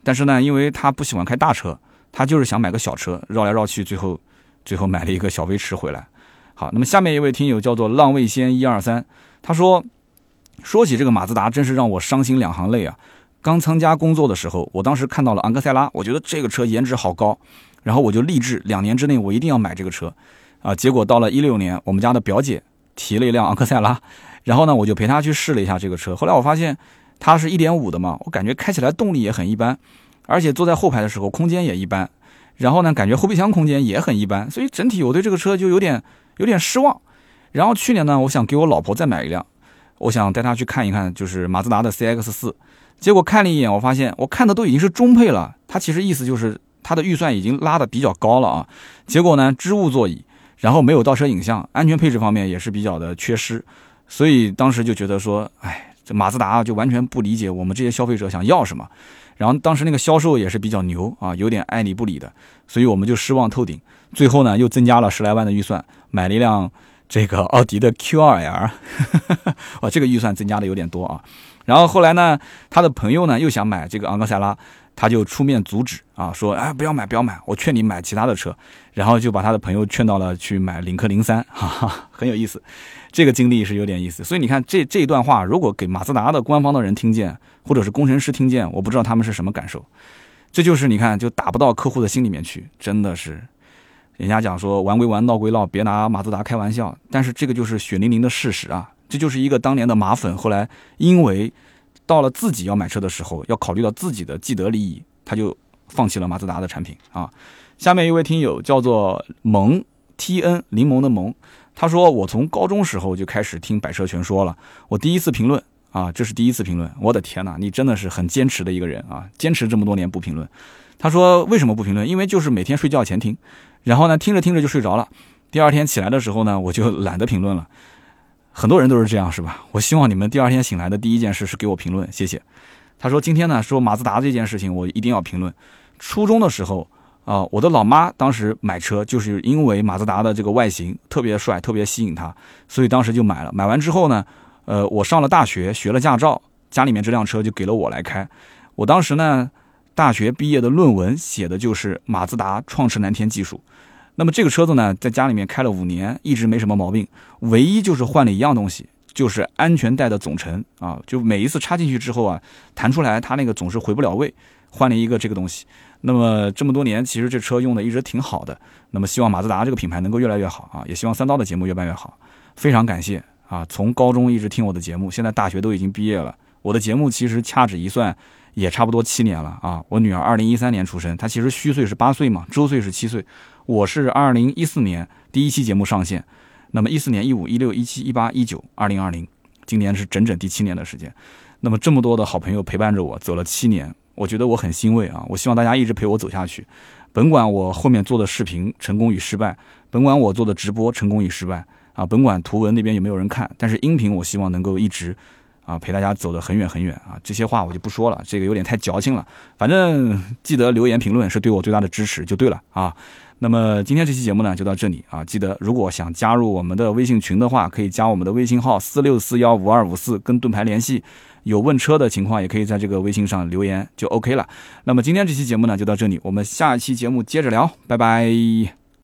[0.03, 1.79] 但是呢，因为他不喜欢开大车，
[2.13, 4.21] 他就是想买个小车，绕来绕去，最后
[4.67, 6.07] 最后买了一个小威驰回来。
[6.55, 9.05] 好，那么下面一位听友叫做浪味仙一二三，
[9.43, 9.85] 他说。
[10.63, 12.97] 说起这个马自达，真是让我伤心两行泪啊！
[13.43, 17.37] 刚参加工作的时候，我当时看到了昂克赛拉，我觉得这个车颜值好高，
[17.83, 20.15] 然后我就立志两年之内我一定要买这个车，
[20.63, 22.63] 啊，结果到了一六年，我们家的表姐
[22.95, 24.01] 提了一辆昂克赛拉，
[24.45, 26.79] 然后呢，我就陪她去试了一下这个车，后来我发现
[27.19, 29.77] 它是一点五的嘛，我感觉开起来动力也很一般，
[30.27, 32.09] 而且坐在后排的时候空间也一般，
[32.55, 36.01] 然后呢，感觉后备箱空间也很一般，所以整体我对这个车就有点
[36.39, 37.01] 有点失望。
[37.53, 39.45] 然后去年呢，我想给我老婆再买一辆。
[39.99, 42.55] 我想带她去看一看，就是马自达的 CX 四，
[42.99, 45.55] 结果看了一眼，我发现我看的都已经是中配了。
[45.68, 48.68] 它其实意思就是它的预算已经拉的比较高了啊。
[49.07, 50.24] 结果呢，织物座椅，
[50.59, 53.64] 然后没有倒车影像，安全配置方面也是比较的缺失。
[54.09, 58.87] 所以当时就觉得说，哎，这马自达就完全不理解我们这些消费者想要什么。
[59.37, 62.32] 然后当时那个销售也是比较牛啊，有点爱理不理的，
[62.67, 63.81] 所以我们就失望透顶。
[64.12, 66.71] 最后呢，又增加了十来万的预算，买了一辆。
[67.07, 68.71] 这个奥迪的 Q2L，
[69.83, 71.23] 哦，这个预算增加的有点多啊。
[71.67, 72.37] 然后后来呢，
[72.71, 74.57] 他的朋友呢又想买这个昂克赛拉，
[74.97, 78.57] 他就出面阻止啊，说哎不要买不要买，我劝你买其他的车。
[78.95, 82.61] 然后就把他的朋友劝到了去买领克零三， 哈哈，很有意思，
[83.12, 84.25] 这个经历是有点意思。
[84.25, 89.85] 所以你看这这一段话，如果给马自达的官方的人听见，或者是工程师听见，我不知道他们是什么感受。
[90.55, 93.43] 这就是你看就打不到客户的心里面去，真的是。
[94.17, 96.97] 人家讲说玩归玩，闹归闹，别拿马自达开玩笑。
[97.11, 98.89] 但是这个就是血淋淋的事实啊！
[99.09, 101.53] 这就是一个当年的马粉，后来因为
[102.07, 105.57] 到了自己要买车的时候，要考虑到自己的既得利益，他就
[105.89, 107.29] 放弃了马自达的产品啊。
[107.77, 109.85] 下面一位听友叫做萌
[110.17, 111.35] T N 柠檬的萌，
[111.75, 115.61] 他说我从高中时候就开始听百车全说了，我第一次评论
[115.95, 120.47] 啊，这是第一次评论，我的天哪，你真的是很坚持的一个人啊，坚持这么多年不评论。
[120.99, 122.09] 他说为什么不评论？
[122.09, 123.37] 因为就是每天睡觉前听。
[123.85, 125.07] 然后呢，听着听着就睡着了。
[125.53, 127.69] 第二天起来的时候呢，我就懒得评论了。
[128.51, 129.65] 很多人都是这样，是吧？
[129.71, 132.43] 我希望你们第二天醒来的第一件事是给我评论，谢谢。
[132.99, 135.55] 他说今天呢，说马自达这件事情，我一定要评论。
[136.01, 136.89] 初中的时候
[137.25, 142.35] 啊，我的老妈当时买车就是因为马自达的这个外形特别帅，特别吸引她，
[142.67, 143.53] 所以当时就买了。
[143.53, 144.25] 买完之后呢，
[144.65, 146.41] 呃，我上了大学，学了驾照，
[146.71, 148.29] 家里面这辆车就给了我来开。
[148.75, 149.51] 我当时呢。
[149.97, 153.62] 大学毕业的论文写的就是马自达创驰蓝天技术。
[154.17, 157.07] 那么这个车子呢，在家里面开了五年，一直没什么毛病，
[157.39, 162.43] 唯一就是换了一样东西，就是安全带的总成啊，就每一次插进去之后啊，
[162.75, 164.35] 弹出来它那个总是回不了位，
[164.69, 165.65] 换了一个这个东西。
[166.01, 168.61] 那么这么多年，其实这车用的一直挺好的。
[168.91, 172.19] 那么希望马自达这个品牌能够越来越好啊，也希望三刀的节目越办越好。
[172.57, 173.23] 非常感谢
[173.55, 178.17] 啊，从高中一直听我的节目，现在大学都已经毕业了，我的节目其实掐指一算。
[178.55, 179.83] 也差不多七年了啊！
[179.89, 183.27] 我女儿二零一三年出生，她其实虚岁是八岁嘛，周岁是七岁。
[183.67, 186.25] 我是二零一四年第一期节目上线，
[186.71, 189.27] 那么一四年、一五、一六、一七、一八、一九、二零二零，
[189.67, 191.13] 今年是整整第七年的时间。
[191.63, 195.27] 那么这么多的好朋友陪伴着我走了七年，我觉得我很欣慰啊！
[195.29, 196.65] 我希望大家一直陪我走下去，
[197.13, 199.59] 甭管我后面做的视频成功与失败，
[199.91, 205.17] 甭管我做的直播成功与失败啊，甭管图文那边有没有人看，但是音频我希望能够一直。
[205.67, 207.19] 啊，陪大家走得很远很远啊！
[207.25, 209.27] 这些话我就不说了，这个有点太矫情了。
[209.57, 212.95] 反正记得留言评论是对我最大的支持就对了啊。
[213.39, 215.25] 那么今天这期节目呢就到这里啊。
[215.25, 221.03] 记得如果想加入我们的微信群的话，可以加我们的微信号四六四幺五二五四跟盾牌联系。
[221.45, 224.47] 有问车的情况也可以在这个微信上留言就 OK 了。
[224.85, 228.84] 那么今天这期节目呢就到这里，我们下一期节目接着聊，拜拜。